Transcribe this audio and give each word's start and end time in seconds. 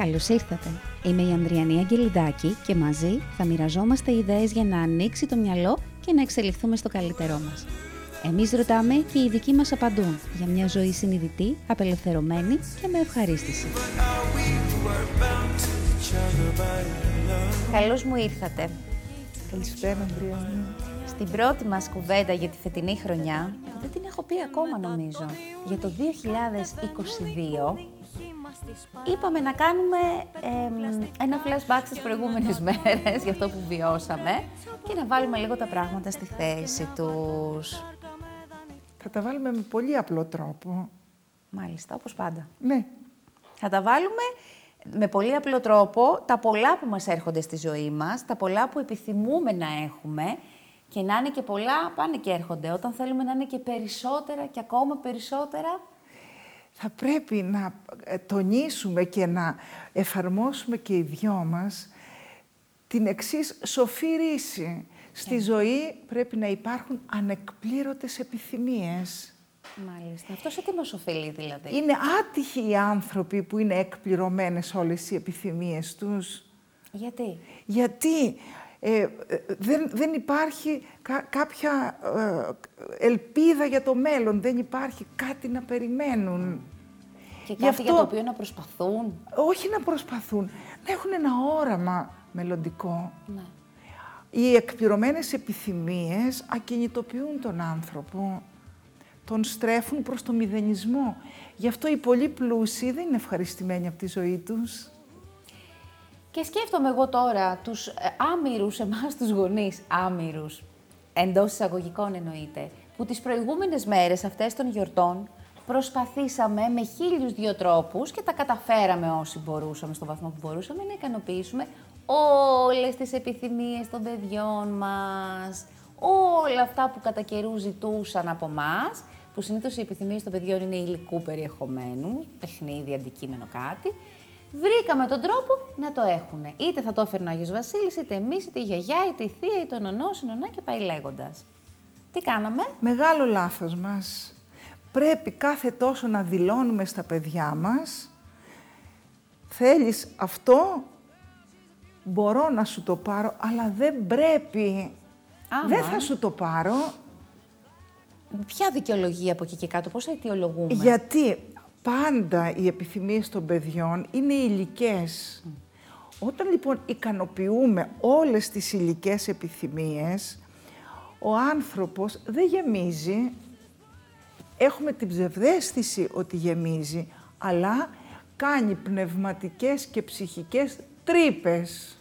Καλώς 0.00 0.28
ήρθατε. 0.28 0.68
Είμαι 1.02 1.22
η 1.22 1.32
Ανδριανή 1.32 1.78
Αγγελιδάκη 1.78 2.56
και 2.66 2.74
μαζί 2.74 3.22
θα 3.36 3.44
μοιραζόμαστε 3.44 4.12
ιδέες 4.12 4.52
για 4.52 4.64
να 4.64 4.78
ανοίξει 4.80 5.26
το 5.26 5.36
μυαλό 5.36 5.78
και 6.00 6.12
να 6.12 6.22
εξελιχθούμε 6.22 6.76
στο 6.76 6.88
καλύτερό 6.88 7.40
μας. 7.48 7.66
Εμείς 8.22 8.50
ρωτάμε 8.52 8.94
και 8.94 9.18
οι 9.18 9.28
δικοί 9.28 9.52
μας 9.52 9.72
απαντούν 9.72 10.18
για 10.36 10.46
μια 10.46 10.66
ζωή 10.66 10.92
συνειδητή, 10.92 11.56
απελευθερωμένη 11.66 12.58
και 12.80 12.88
με 12.92 12.98
ευχαρίστηση. 12.98 13.66
Καλώς 17.72 18.04
μου 18.04 18.16
ήρθατε. 18.16 18.70
Καλησπέρα, 19.50 19.98
Ανδριανή. 20.00 20.62
Στην 21.06 21.30
πρώτη 21.30 21.64
μας 21.64 21.88
κουβέντα 21.88 22.32
για 22.32 22.48
τη 22.48 22.56
φετινή 22.62 22.96
χρονιά, 22.96 23.56
που 23.64 23.78
δεν 23.80 23.90
την 23.90 24.02
έχω 24.06 24.22
πει 24.22 24.34
ακόμα 24.44 24.88
νομίζω, 24.88 25.26
για 25.66 25.78
το 25.78 25.88
2022, 25.88 27.78
είπαμε 29.04 29.40
να 29.40 29.52
κάνουμε 29.52 29.98
εμ, 30.40 31.02
ένα 31.20 31.42
flashback 31.44 31.82
στις 31.84 32.00
προηγούμενες 32.00 32.60
μέρες 32.60 33.22
για 33.22 33.32
αυτό 33.32 33.48
που 33.48 33.64
βιώσαμε 33.68 34.44
και 34.88 34.94
να 34.94 35.06
βάλουμε 35.06 35.38
λίγο 35.38 35.56
τα 35.56 35.66
πράγματα 35.66 36.10
στη 36.10 36.24
θέση 36.24 36.88
τους. 36.96 37.82
Θα 39.02 39.10
τα 39.10 39.20
βάλουμε 39.20 39.52
με 39.52 39.60
πολύ 39.60 39.96
απλό 39.96 40.24
τρόπο. 40.24 40.88
Μάλιστα, 41.50 41.94
όπως 41.94 42.14
πάντα. 42.14 42.48
Ναι, 42.58 42.84
Θα 43.54 43.68
τα 43.68 43.82
βάλουμε 43.82 44.22
με 44.92 45.08
πολύ 45.08 45.34
απλό 45.34 45.60
τρόπο 45.60 46.22
τα 46.26 46.38
πολλά 46.38 46.78
που 46.78 46.86
μας 46.86 47.06
έρχονται 47.06 47.40
στη 47.40 47.56
ζωή 47.56 47.90
μας, 47.90 48.24
τα 48.24 48.36
πολλά 48.36 48.68
που 48.68 48.78
επιθυμούμε 48.78 49.52
να 49.52 49.66
έχουμε 49.84 50.36
και 50.88 51.02
να 51.02 51.16
είναι 51.16 51.30
και 51.30 51.42
πολλά 51.42 51.92
πάνε 51.94 52.16
και 52.16 52.30
έρχονται. 52.30 52.70
Όταν 52.70 52.92
θέλουμε 52.92 53.22
να 53.22 53.32
είναι 53.32 53.44
και 53.44 53.58
περισσότερα 53.58 54.46
και 54.46 54.60
ακόμα 54.60 54.96
περισσότερα, 54.96 55.80
θα 56.82 56.90
πρέπει 56.90 57.42
να 57.42 57.74
ε, 58.04 58.18
τονίσουμε 58.18 59.04
και 59.04 59.26
να 59.26 59.56
εφαρμόσουμε 59.92 60.76
και 60.76 60.96
οι 60.96 61.02
δυο 61.02 61.32
μας 61.32 61.88
την 62.86 63.06
εξής 63.06 63.58
σοφή 63.64 64.06
ρίση. 64.06 64.86
Στη 65.12 65.38
ζωή 65.38 65.94
πρέπει 66.06 66.36
να 66.36 66.46
υπάρχουν 66.46 67.00
ανεκπλήρωτες 67.06 68.18
επιθυμίες. 68.18 69.34
μάλιστα. 69.86 70.32
Αυτός 70.32 70.52
σε 70.52 70.62
τι 70.62 70.72
μας 70.74 70.92
ωφελεί 70.92 71.30
δηλαδή. 71.30 71.76
Είναι 71.76 71.92
άτυχοι 72.20 72.68
οι 72.68 72.76
άνθρωποι 72.76 73.42
που 73.42 73.58
είναι 73.58 73.74
εκπληρωμένες 73.74 74.74
όλες 74.74 75.10
οι 75.10 75.14
επιθυμίες 75.14 75.94
τους. 75.94 76.42
Γιατί; 76.92 77.38
Γιατί; 77.66 78.36
Ε, 78.80 79.00
ε, 79.00 79.08
δεν, 79.58 79.90
δεν 79.92 80.12
υπάρχει 80.12 80.86
κα- 81.02 81.26
κάποια 81.30 81.98
ε, 82.98 83.06
ελπίδα 83.06 83.64
για 83.64 83.82
το 83.82 83.94
μέλλον, 83.94 84.40
δεν 84.40 84.56
υπάρχει 84.58 85.06
κάτι 85.16 85.48
να 85.48 85.62
περιμένουν. 85.62 86.60
Και 87.46 87.52
Γι' 87.58 87.64
κάτι 87.64 87.82
για 87.82 87.92
το 87.92 87.98
αυτό- 87.98 88.06
οποίο 88.06 88.22
να 88.22 88.32
προσπαθούν. 88.32 89.14
Όχι 89.48 89.68
να 89.68 89.80
προσπαθούν, 89.80 90.50
να 90.86 90.92
έχουν 90.92 91.12
ένα 91.12 91.30
όραμα 91.58 92.14
μελλοντικό. 92.32 93.12
Ναι. 93.26 93.42
Οι 94.30 94.54
εκπληρωμένες 94.54 95.32
επιθυμίες 95.32 96.44
ακινητοποιούν 96.48 97.40
τον 97.40 97.60
άνθρωπο, 97.60 98.42
τον 99.24 99.44
στρέφουν 99.44 100.02
προς 100.02 100.22
το 100.22 100.32
μηδενισμό. 100.32 101.16
Γι' 101.56 101.68
αυτό 101.68 101.88
οι 101.88 101.96
πολύ 101.96 102.28
πλούσιοι 102.28 102.90
δεν 102.90 103.06
είναι 103.06 103.16
ευχαριστημένοι 103.16 103.86
από 103.86 103.98
τη 103.98 104.06
ζωή 104.06 104.38
τους. 104.38 104.86
Και 106.30 106.42
σκέφτομαι 106.44 106.88
εγώ 106.88 107.08
τώρα 107.08 107.56
τους 107.56 107.86
ε, 107.86 107.94
άμυρους 108.32 108.80
εμάς 108.80 109.16
τους 109.16 109.30
γονείς, 109.30 109.82
άμυρους, 109.88 110.62
εντός 111.12 111.52
εισαγωγικών 111.52 112.14
εννοείται, 112.14 112.70
που 112.96 113.04
τις 113.04 113.20
προηγούμενες 113.20 113.86
μέρες 113.86 114.24
αυτές 114.24 114.54
των 114.54 114.70
γιορτών 114.70 115.28
προσπαθήσαμε 115.66 116.68
με 116.68 116.84
χίλιους 116.84 117.32
δύο 117.32 117.54
τρόπους 117.54 118.10
και 118.10 118.22
τα 118.22 118.32
καταφέραμε 118.32 119.10
όσοι 119.10 119.38
μπορούσαμε, 119.38 119.94
στο 119.94 120.04
βαθμό 120.04 120.28
που 120.28 120.46
μπορούσαμε, 120.48 120.82
να 120.82 120.92
ικανοποιήσουμε 120.92 121.66
όλες 122.66 122.96
τις 122.96 123.12
επιθυμίες 123.12 123.90
των 123.90 124.02
παιδιών 124.02 124.68
μας, 124.68 125.66
όλα 126.48 126.62
αυτά 126.62 126.90
που 126.94 127.00
κατά 127.02 127.22
καιρού 127.22 127.56
ζητούσαν 127.56 128.28
από 128.28 128.48
μας, 128.48 129.02
που 129.34 129.40
συνήθως 129.40 129.76
οι 129.76 129.80
επιθυμίες 129.80 130.22
των 130.22 130.32
παιδιών 130.32 130.60
είναι 130.60 130.76
υλικού 130.76 131.22
περιεχομένου, 131.22 132.24
παιχνίδι, 132.40 132.94
αντικείμενο 132.94 133.46
κάτι, 133.52 133.94
Βρήκαμε 134.52 135.06
τον 135.06 135.20
τρόπο 135.20 135.52
να 135.76 135.92
το 135.92 136.02
έχουν. 136.02 136.54
Είτε 136.56 136.82
θα 136.82 136.92
το 136.92 137.00
έφερνε 137.00 137.28
ο 137.30 137.32
Άγιος 137.32 137.50
Βασίλης, 137.50 137.96
είτε 137.96 138.14
εμείς, 138.14 138.44
είτε 138.44 138.60
η 138.60 138.62
γιαγιά, 138.62 138.96
είτε 139.08 139.24
η 139.24 139.34
θεία, 139.40 139.62
είτε 139.62 139.74
ο 139.76 139.78
νονός, 139.78 140.20
η 140.22 140.26
νονά 140.26 140.48
και 140.48 140.60
πάει 140.60 140.80
λέγοντας. 140.80 141.44
Τι 142.12 142.20
κάναμε; 142.20 142.62
Μεγάλο 142.80 143.24
λάθος 143.24 143.74
μας. 143.74 144.34
Πρέπει 144.92 145.30
κάθε 145.30 145.70
τόσο 145.70 146.06
να 146.06 146.22
δηλώνουμε 146.22 146.84
στα 146.84 147.02
παιδιά 147.02 147.54
μας 147.54 148.10
«Θέλεις 149.48 150.08
αυτό, 150.16 150.82
μπορώ 152.04 152.48
να 152.48 152.64
σου 152.64 152.82
το 152.82 152.96
πάρω, 152.96 153.34
αλλά 153.38 153.72
δεν 153.76 154.06
πρέπει. 154.06 154.94
Άμα. 155.48 155.68
Δεν 155.68 155.84
θα 155.84 156.00
σου 156.00 156.18
το 156.18 156.30
πάρω, 156.30 156.74
Ποια 158.46 158.70
δικαιολογία 158.72 159.32
από 159.32 159.44
εκεί 159.44 159.56
και 159.56 159.66
κάτω, 159.66 159.90
πώς 159.90 160.04
θα 160.04 160.12
αιτιολογούμε; 160.12 160.72
γιατί 160.72 161.38
πάντα 161.82 162.56
οι 162.56 162.66
επιθυμίες 162.66 163.28
των 163.28 163.46
παιδιών 163.46 164.06
είναι 164.10 164.34
υλικές. 164.34 165.44
Όταν 166.18 166.50
λοιπόν 166.50 166.80
ικανοποιούμε 166.86 167.90
όλες 168.00 168.48
τις 168.48 168.72
υλικές 168.72 169.28
επιθυμίες, 169.28 170.38
ο 171.18 171.36
άνθρωπος 171.36 172.20
δεν 172.26 172.46
γεμίζει. 172.46 173.32
Έχουμε 174.56 174.92
την 174.92 175.08
ψευδέστηση 175.08 176.08
ότι 176.12 176.36
γεμίζει, 176.36 177.08
αλλά 177.38 177.90
κάνει 178.36 178.74
πνευματικές 178.74 179.86
και 179.86 180.02
ψυχικές 180.02 180.78
τρύπες, 181.04 181.98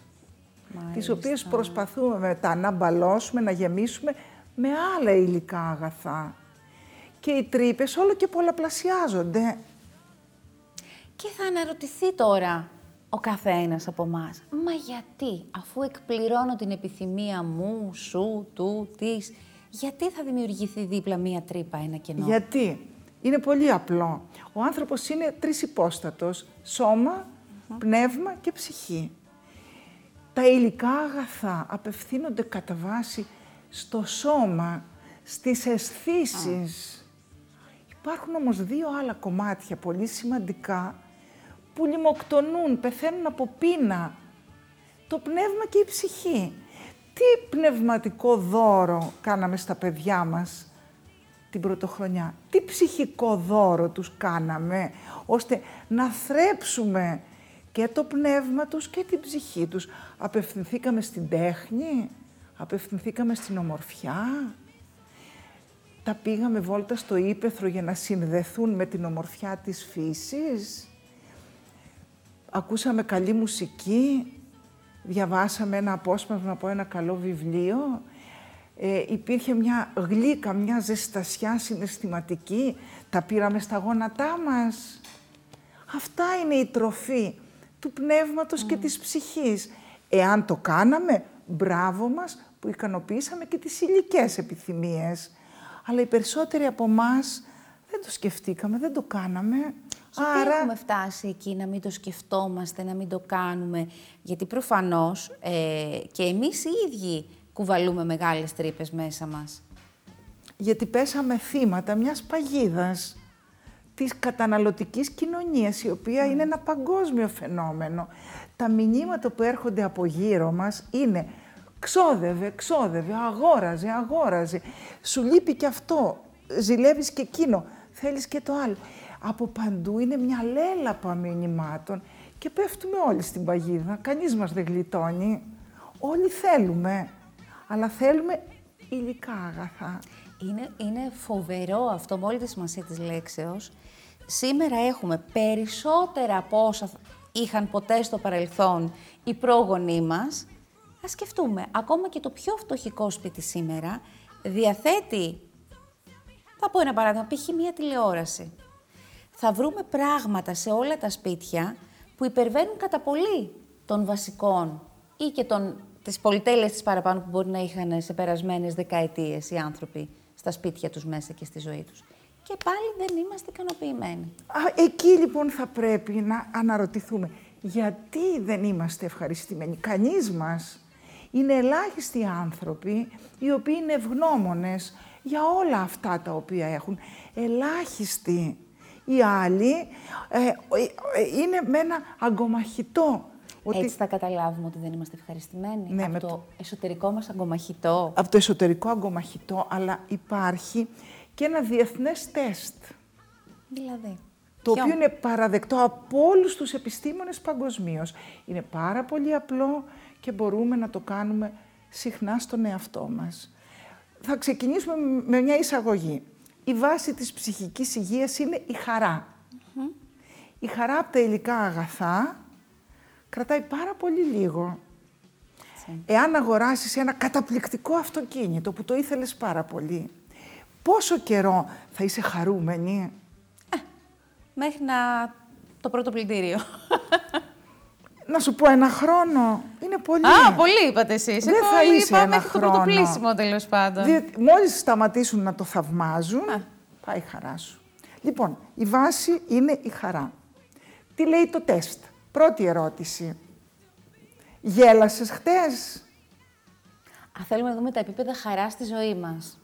τις 0.94 1.10
οποίες 1.10 1.44
προσπαθούμε 1.44 2.18
μετά 2.18 2.56
να 2.56 2.72
μπαλώσουμε, 2.72 3.42
να 3.42 3.52
γεμίσουμε 3.52 4.14
με 4.56 4.70
άλλα 4.98 5.12
υλικά 5.12 5.60
αγαθά. 5.60 6.36
Και 7.20 7.32
οι 7.32 7.44
τρύπες 7.44 7.98
όλο 7.98 8.14
και 8.14 8.28
πολλαπλασιάζονται. 8.28 9.58
Και 11.22 11.28
θα 11.38 11.44
αναρωτηθεί 11.46 12.13
τώρα 12.13 12.69
ο 13.09 13.19
καθένας 13.19 13.88
από 13.88 14.03
εμάς. 14.03 14.41
Μα 14.66 14.72
γιατί, 14.72 15.46
αφού 15.52 15.81
εκπληρώνω 15.81 16.56
την 16.56 16.72
επιθυμία 16.72 17.44
μου, 17.44 17.94
σου, 17.94 18.47
του, 18.53 18.90
της, 18.97 19.34
γιατί 19.69 20.09
θα 20.09 20.24
δημιουργηθεί 20.24 20.85
δίπλα 20.85 21.18
μία 21.18 21.41
τρύπα, 21.41 21.78
ένα 21.78 21.97
κενό; 21.97 22.25
Γιατί; 22.25 22.88
Είναι 23.22 23.40
πολύ 23.40 23.72
απλό. 23.72 24.28
Ο 24.53 24.63
άνθρωπος 24.63 25.09
είναι 25.09 25.35
τρισυπόστατος. 25.40 26.46
Σώμα, 26.63 27.28
πνεύμα 27.78 28.34
και 28.41 28.51
ψυχή. 28.51 29.12
Τα 30.34 30.47
υλικά 30.47 30.90
αγαθά 30.90 31.66
απευθύνονται 31.69 32.41
κατά 32.41 32.75
βάση 32.75 33.28
στο 33.69 34.06
σώμα, 34.06 34.84
στις 35.24 35.66
αισθήσεις. 35.66 37.03
Υπάρχουν 38.01 38.36
όμως 38.36 38.63
δύο 38.63 38.88
άλλα 39.00 39.13
κομμάτια 39.13 39.75
πολύ 39.75 40.07
σημαντικά 40.07 40.96
που 41.80 41.86
λιμοκτονούν, 41.86 42.80
πεθαίνουν 42.80 43.26
από 43.26 43.50
πείνα. 43.58 44.16
Το 45.08 45.18
πνεύμα 45.18 45.66
και 45.70 45.78
η 45.78 45.86
ψυχή. 45.86 46.54
Τι 47.14 47.48
πνευματικό 47.50 48.36
δώρο 48.36 49.14
κάναμε 49.22 49.58
στα 49.58 49.76
παιδιά 49.76 50.26
μας 50.26 50.72
την 51.50 51.62
πρωτοχρονιά; 51.62 52.34
Τι 52.50 52.62
ψυχικό 52.62 53.36
δώρο 53.36 53.90
τους 53.90 54.12
κάναμε, 54.18 54.92
ώστε 55.26 55.62
να 55.88 56.10
θρέψουμε 56.10 57.22
και 57.72 57.88
το 57.88 58.04
πνεύμα 58.04 58.68
τους 58.68 58.88
και 58.88 59.04
την 59.10 59.20
ψυχή 59.20 59.68
τους; 59.68 59.88
Απευθυνθήκαμε 60.18 61.02
στην 61.02 61.30
τέχνη, 61.30 62.10
απευθυνθήκαμε 62.58 63.36
στην 63.36 63.58
ομορφιά, 63.58 64.54
τα 66.04 66.14
πήγαμε 66.24 66.60
βόλτα 66.60 66.96
στο 66.96 67.16
ύπεθρο 67.16 67.68
για 67.68 67.82
να 67.82 67.94
συνδεθούν 67.94 68.70
με 68.70 68.86
την 68.86 69.06
ομορφιά 69.06 69.58
της 69.58 69.86
φύσης. 69.92 70.84
Ακούσαμε 72.51 73.04
καλή 73.04 73.34
μουσική, 73.34 74.34
διαβάσαμε 75.04 75.78
ένα 75.78 75.92
απόσπασμα 75.92 76.51
από 76.51 76.68
ένα 76.68 76.84
καλό 76.84 77.16
βιβλίο. 77.16 78.01
Ε, 78.78 79.04
υπήρχε 79.07 79.54
μια 79.54 79.92
γλύκα, 79.96 80.54
μια 80.54 80.80
ζεστασιά 80.80 81.60
συναισθηματική. 81.60 82.78
Τα 83.10 83.22
πήραμε 83.22 83.60
στα 83.60 83.78
γόνατά 83.78 84.38
μας. 84.38 85.01
Αυτά 85.96 86.24
είναι 86.44 86.56
η 86.56 86.66
τροφή 86.66 87.36
του 87.80 87.92
πνεύματος 87.92 88.63
και 88.63 88.78
της 88.78 89.00
ψυχής. 89.00 89.69
Εάν 90.10 90.46
το 90.46 90.56
κάναμε, 90.56 91.24
μπράβο 91.46 92.10
μας 92.10 92.42
που 92.60 92.68
ικανοποιήσαμε 92.68 93.46
και 93.46 93.57
τις 93.57 93.81
υλικές 93.81 94.38
επιθυμίες. 94.38 95.31
Αλλά 95.86 96.01
οι 96.01 96.06
περισσότεροι 96.06 96.66
από 96.66 96.84
εμάς 96.84 97.44
δεν 97.91 98.01
το 98.01 98.12
σκεφτήκαμε, 98.12 98.77
δεν 98.77 98.94
το 98.94 99.01
κάναμε. 99.01 99.57
Γιατί 100.13 100.50
έχουμε 100.50 100.75
φτάσει 100.75 101.27
εκεί 101.27 101.56
να 101.56 101.65
μην 101.68 101.81
το 101.81 101.89
σκεφτόμαστε, 101.89 102.83
να 102.83 102.94
μην 102.94 103.09
το 103.09 103.21
κάνουμε; 103.25 103.88
Γιατί 104.21 104.45
προφανώς 104.45 105.31
ε, 105.39 106.00
και 106.12 106.24
εμείς 106.24 106.65
οι 106.65 106.69
ίδιοι 106.88 107.25
κουβαλούμε 107.53 108.06
μεγάλες 108.06 108.53
τρύπες 108.53 108.91
μέσα 108.91 109.25
μας. 109.27 109.62
γιατί 110.57 110.86
πέσαμε 110.86 111.38
θύματα 111.38 111.95
μιας 111.95 112.24
παγίδας 112.24 113.18
της 113.95 114.19
καταναλωτικής 114.19 115.09
κοινωνίας, 115.09 115.83
η 115.83 115.89
οποία 115.89 116.25
είναι 116.25 116.44
ένα 116.44 116.57
παγκόσμιο 116.57 117.27
φαινόμενο. 117.27 118.07
Τα 118.56 118.69
μηνύματα 118.69 119.30
που 119.30 119.44
έρχονται 119.44 119.83
από 119.83 120.06
γύρω 120.06 120.51
μας 120.51 120.88
είναι 120.91 121.27
ξόδευε, 121.80 122.51
ξόδευε, 122.56 123.13
αγόραζε, 123.13 123.89
αγόραζε. 123.89 124.62
Σου 125.01 125.24
λείπει 125.24 125.56
και 125.56 125.65
αυτό, 125.65 126.21
ζηλεύεις 126.59 127.12
και 127.12 127.21
εκείνο, 127.21 127.65
θέλεις 128.00 128.28
και 128.28 128.42
το 128.42 128.54
άλλο. 128.54 128.75
Από 129.19 129.48
παντού 129.48 130.00
είναι 130.00 130.18
μια 130.18 130.44
λέλαπα 130.44 131.16
μηνυμάτων 131.16 132.01
και 132.38 132.50
πέφτουμε 132.50 132.98
όλοι 133.07 133.22
στην 133.22 133.46
παγίδα. 133.46 134.00
Κανείς 134.01 134.36
μας 134.36 134.54
δεν 134.54 134.66
γλιτώνει. 134.66 135.44
Όλοι 136.00 136.28
θέλουμε, 136.28 137.10
αλλά 137.68 137.90
θέλουμε 137.90 138.44
υλικά 138.90 139.34
αγαθά. 139.34 140.00
Είναι, 140.42 140.69
είναι 140.78 141.12
φοβερό 141.13 141.86
αυτό 141.86 142.18
με 142.18 142.25
όλη 142.25 142.38
τη 142.38 142.48
σημασία 142.48 142.84
της 142.84 143.00
λέξεως. 143.00 143.72
Σήμερα 144.25 144.75
έχουμε 144.88 145.24
περισσότερα 145.34 146.38
από 146.38 146.68
όσα 146.68 146.90
είχαν 147.31 147.69
ποτέ 147.69 148.04
στο 148.04 148.18
παρελθόν 148.18 148.94
οι 149.24 149.34
πρόγονοί 149.34 150.01
μας. 150.01 150.48
Ας 151.04 151.12
σκεφτούμε, 151.12 151.66
ακόμα 151.72 152.10
και 152.10 152.19
το 152.19 152.30
πιο 152.30 152.56
φτωχικό 152.57 153.10
σπίτι 153.10 153.42
σήμερα 153.42 154.01
διαθέτει, 154.44 155.40
θα 156.60 156.70
πω 156.70 156.80
ένα 156.80 156.94
παράδειγμα, 156.94 157.28
π.χ. 157.28 157.48
μία 157.56 157.74
τηλεόραση. 157.74 158.52
Θα 159.32 159.52
βρούμε 159.52 159.84
πράγματα 159.90 160.54
σε 160.54 160.70
όλα 160.70 160.98
τα 160.98 161.10
σπίτια 161.10 161.76
που 162.18 162.26
υπερβαίνουν 162.26 162.78
κατά 162.78 163.00
πολύ 163.00 163.52
των 163.86 164.06
βασικών 164.06 164.82
ή 165.18 165.26
και 165.26 165.44
των, 165.44 165.82
τις 166.04 166.20
πολυτέλειες 166.20 166.72
της 166.72 166.84
παραπάνω 166.84 167.20
που 167.20 167.30
μπορεί 167.30 167.50
να 167.50 167.60
είχαν 167.60 168.02
σε 168.02 168.14
περασμένες 168.14 168.74
δεκαετίες 168.74 169.50
οι 169.50 169.58
άνθρωποι 169.58 170.10
στα 170.36 170.52
σπίτια 170.52 170.90
τους 170.90 171.06
μέσα 171.06 171.34
και 171.34 171.46
στη 171.46 171.60
ζωή 171.60 171.84
τους. 171.84 172.04
Και 172.44 172.56
πάλι 172.64 173.08
δεν 173.08 173.18
είμαστε 173.18 173.52
ικανοποιημένοι. 173.54 174.34
Α, 174.48 174.60
εκεί 174.76 175.08
λοιπόν 175.08 175.50
θα 175.50 175.68
πρέπει 175.68 176.12
να 176.12 176.50
αναρωτηθούμε. 176.54 177.32
Γιατί 177.62 178.40
δεν 178.40 178.64
είμαστε 178.64 179.06
ευχαριστημένοι. 179.06 179.76
Κανείς 179.76 180.32
μας 180.32 180.80
είναι 181.32 181.54
ελάχιστοι 181.54 182.26
άνθρωποι 182.26 183.12
οι 183.40 183.52
οποίοι 183.52 183.76
είναι 183.82 183.94
ευγνώμονες 183.94 184.96
για 185.24 185.39
όλα 185.57 185.81
αυτά 185.81 186.21
τα 186.21 186.36
οποία 186.36 186.68
έχουν. 186.68 186.98
Ελάχιστοι. 187.33 188.57
Οι 189.06 189.21
άλλοι 189.24 189.74
ε, 190.30 190.39
ε, 190.39 190.51
είναι 191.38 191.62
με 191.66 191.80
ένα 191.80 191.98
αγκομαχητό. 192.19 193.30
Ότι... 193.63 193.77
Έτσι 193.80 193.95
θα 193.95 194.06
καταλάβουμε 194.06 194.68
ότι 194.68 194.77
δεν 194.80 194.94
είμαστε 194.94 195.16
ευχαριστημένοι 195.19 195.86
Ναι, 195.89 196.04
από 196.04 196.12
με 196.12 196.19
το, 196.19 196.27
το- 196.27 196.44
εσωτερικό 196.60 197.12
μας 197.12 197.30
αγκομαχητό. 197.30 198.13
Από 198.16 198.30
το 198.30 198.38
εσωτερικό 198.38 198.89
αγκομαχητό, 198.89 199.68
αλλά 199.69 200.00
υπάρχει 200.07 200.88
και 201.33 201.45
ένα 201.45 201.62
διεθνές 201.62 202.31
τεστ. 202.31 202.75
Δηλαδή. 203.69 204.18
Το 204.62 204.74
ποιο; 204.74 204.83
οποίο 204.83 204.95
είναι 204.95 205.10
παραδεκτό 205.10 205.83
από 205.83 206.18
όλους 206.27 206.56
τους 206.56 206.74
επιστήμονες 206.74 207.39
παγκοσμίως. 207.39 208.13
Είναι 208.45 208.62
πάρα 208.62 209.04
πολύ 209.04 209.33
απλό 209.36 209.83
και 210.19 210.31
μπορούμε 210.31 210.75
να 210.75 210.89
το 210.89 211.00
κάνουμε 211.00 211.51
συχνά 211.89 212.39
στον 212.39 212.65
εαυτό 212.65 213.10
μας. 213.15 213.54
Θα 214.21 214.38
ξεκινήσουμε 214.38 214.95
με 215.25 215.42
μια 215.42 215.57
εισαγωγή. 215.57 216.21
Η 216.63 216.74
βάση 216.74 217.13
της 217.13 217.33
ψυχικής 217.33 217.95
υγείας 217.95 218.39
είναι 218.39 218.62
η 218.68 218.74
χαρά. 218.74 219.27
Η 220.60 220.68
χαρά 220.68 220.98
από 220.98 221.12
τα 221.12 221.19
υλικά 221.19 221.57
αγαθά 221.57 222.36
κρατάει 223.30 223.62
πάρα 223.62 223.94
πολύ 223.94 224.21
λίγο. 224.21 224.80
Έτσι. 225.74 226.01
Εάν 226.06 226.36
αγοράσεις 226.36 226.98
ένα 226.98 227.13
καταπληκτικό 227.13 227.95
αυτοκίνητο 227.95 228.71
που 228.71 228.83
το 228.83 228.95
ήθελες 228.95 229.36
πάρα 229.36 229.63
πολύ, 229.63 230.10
πόσο 230.81 231.19
καιρό 231.19 231.69
θα 231.92 232.04
είσαι 232.04 232.22
χαρούμενη; 232.22 233.12
Μέχρι 234.54 234.83
να 234.83 234.95
το 235.81 235.89
πρώτο 235.89 236.12
πλυντήριο. 236.12 236.60
Να 238.30 238.40
σου 238.40 238.56
πω 238.56 238.70
ένα 238.70 238.90
χρόνο. 238.90 239.64
Είναι 239.84 239.98
πολύ. 239.98 240.26
Α, 240.26 240.54
πολύ 240.56 240.88
είπατε 240.90 241.14
εσείς. 241.14 241.46
Δεν 241.46 241.54
Εγώ 241.54 241.66
θα 241.66 241.84
είσαι 241.84 242.06
είπα 242.08 242.18
ένα 242.18 242.28
μέχρι 242.28 242.50
το 242.50 242.60
πρώτο 242.60 242.74
χρόνο. 242.74 242.84
πλήσιμο 242.94 243.34
τέλος 243.34 243.66
πάντων. 243.66 244.04
Διότι 244.04 244.42
μόλις 244.42 244.80
σταματήσουν 244.80 245.42
να 245.44 245.56
το 245.56 245.64
θαυμάζουν, 245.64 246.50
Α. 246.50 246.62
πάει 247.06 247.18
η 247.18 247.24
χαρά 247.30 247.58
σου. 247.58 247.81
Λοιπόν, 248.22 248.58
η 248.76 248.86
βάση 248.86 249.42
είναι 249.48 249.80
η 249.81 249.90
χαρά. 249.90 250.31
Τι 251.16 251.28
λέει 251.28 251.48
το 251.48 251.62
τεστ; 251.62 252.04
Πρώτη 252.31 252.66
ερώτηση. 252.66 253.38
Γέλασες 254.62 255.30
χτες; 255.30 256.04
Α, 257.40 257.44
θέλουμε 257.48 257.70
να 257.70 257.75
δούμε 257.75 257.92
τα 257.92 258.00
επίπεδα 258.00 258.34
χαράς 258.34 258.74
στη 258.74 258.84
ζωή 258.84 259.16
μας. 259.16 259.60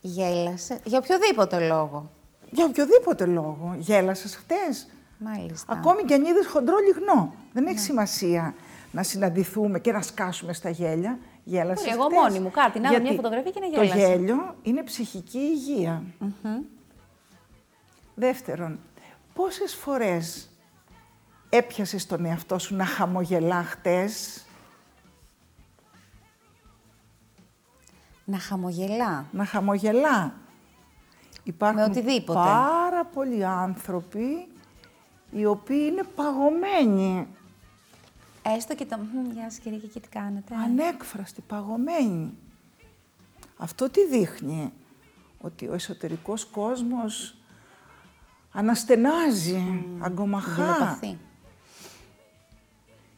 Γέλασε. 0.00 0.80
Για 0.84 0.98
οποιοδήποτε 0.98 1.66
λόγο. 1.68 2.10
Για 2.50 2.64
οποιοδήποτε 2.64 3.26
λόγο. 3.26 3.74
Γέλασες 3.78 4.36
χτες; 4.36 4.86
Μάλιστα. 5.18 5.72
Ακόμη 5.72 6.02
και 6.02 6.14
αν 6.14 6.24
είδες 6.24 6.46
χοντρό 6.46 6.76
λιγνό. 6.78 7.34
Δεν 7.52 7.66
έχει 7.66 7.78
σημασία 7.78 8.54
να 8.92 9.02
συναντηθούμε 9.02 9.78
και 9.80 9.92
να 9.92 10.02
σκάσουμε 10.02 10.52
στα 10.52 10.70
γέλια. 10.70 11.18
Γέλασες 11.44 11.84
Όχι, 11.84 11.94
εγώ 11.94 12.04
χτες. 12.04 12.18
μόνη 12.18 12.38
μου 12.40 12.50
κάτι, 12.50 12.78
να 12.80 12.84
δω 12.84 12.94
μια 12.94 12.98
Γιατί 13.00 13.16
φωτογραφία 13.16 13.50
και 13.50 13.60
να 13.60 13.70
Το 13.70 13.82
γέλασα. 13.82 13.96
γέλιο 14.08 14.54
είναι 14.62 14.82
ψυχική 14.82 15.38
υγεία. 15.38 16.02
Δεύτερον, 18.14 18.78
πόσες 19.34 19.74
φορές 19.74 20.50
έπιασες 21.48 22.06
τον 22.06 22.24
εαυτό 22.24 22.58
σου 22.58 22.76
να 22.76 22.84
χαμογελά 22.84 23.62
χτες, 23.62 24.44
Να 28.24 28.38
χαμογελά. 28.38 29.26
να 29.32 29.44
χαμογελά. 29.44 30.34
Υπάρχουν 31.42 31.80
Με 31.80 31.86
οτιδήποτε. 31.86 32.38
πάρα 32.38 33.04
πολλοί 33.04 33.44
άνθρωποι 33.44 34.46
οι 35.30 35.44
οποίοι 35.44 35.88
είναι 35.90 36.02
παγωμένοι, 36.14 37.26
Έστω 38.46 38.74
και 38.74 38.84
το 38.84 38.96
«Μμμ, 38.96 39.30
«Γεια 39.32 39.50
σας 39.50 39.58
κύριε 39.58 39.78
και 39.78 40.00
τι 40.00 40.08
κάνετε». 40.08 40.54
ανέκφραστοι, 40.54 41.40
παγωμένοι. 41.40 42.34
Αυτό 43.56 43.90
τι 43.90 44.06
δείχνει, 44.06 44.72
ότι 45.40 45.68
ο 45.68 45.74
εσωτερικός 45.74 46.44
κόσμος 46.44 47.36
αναστενάζει, 48.52 49.84
αγκομαχά. 50.00 50.64
Δηλοπαθεί. 50.64 51.18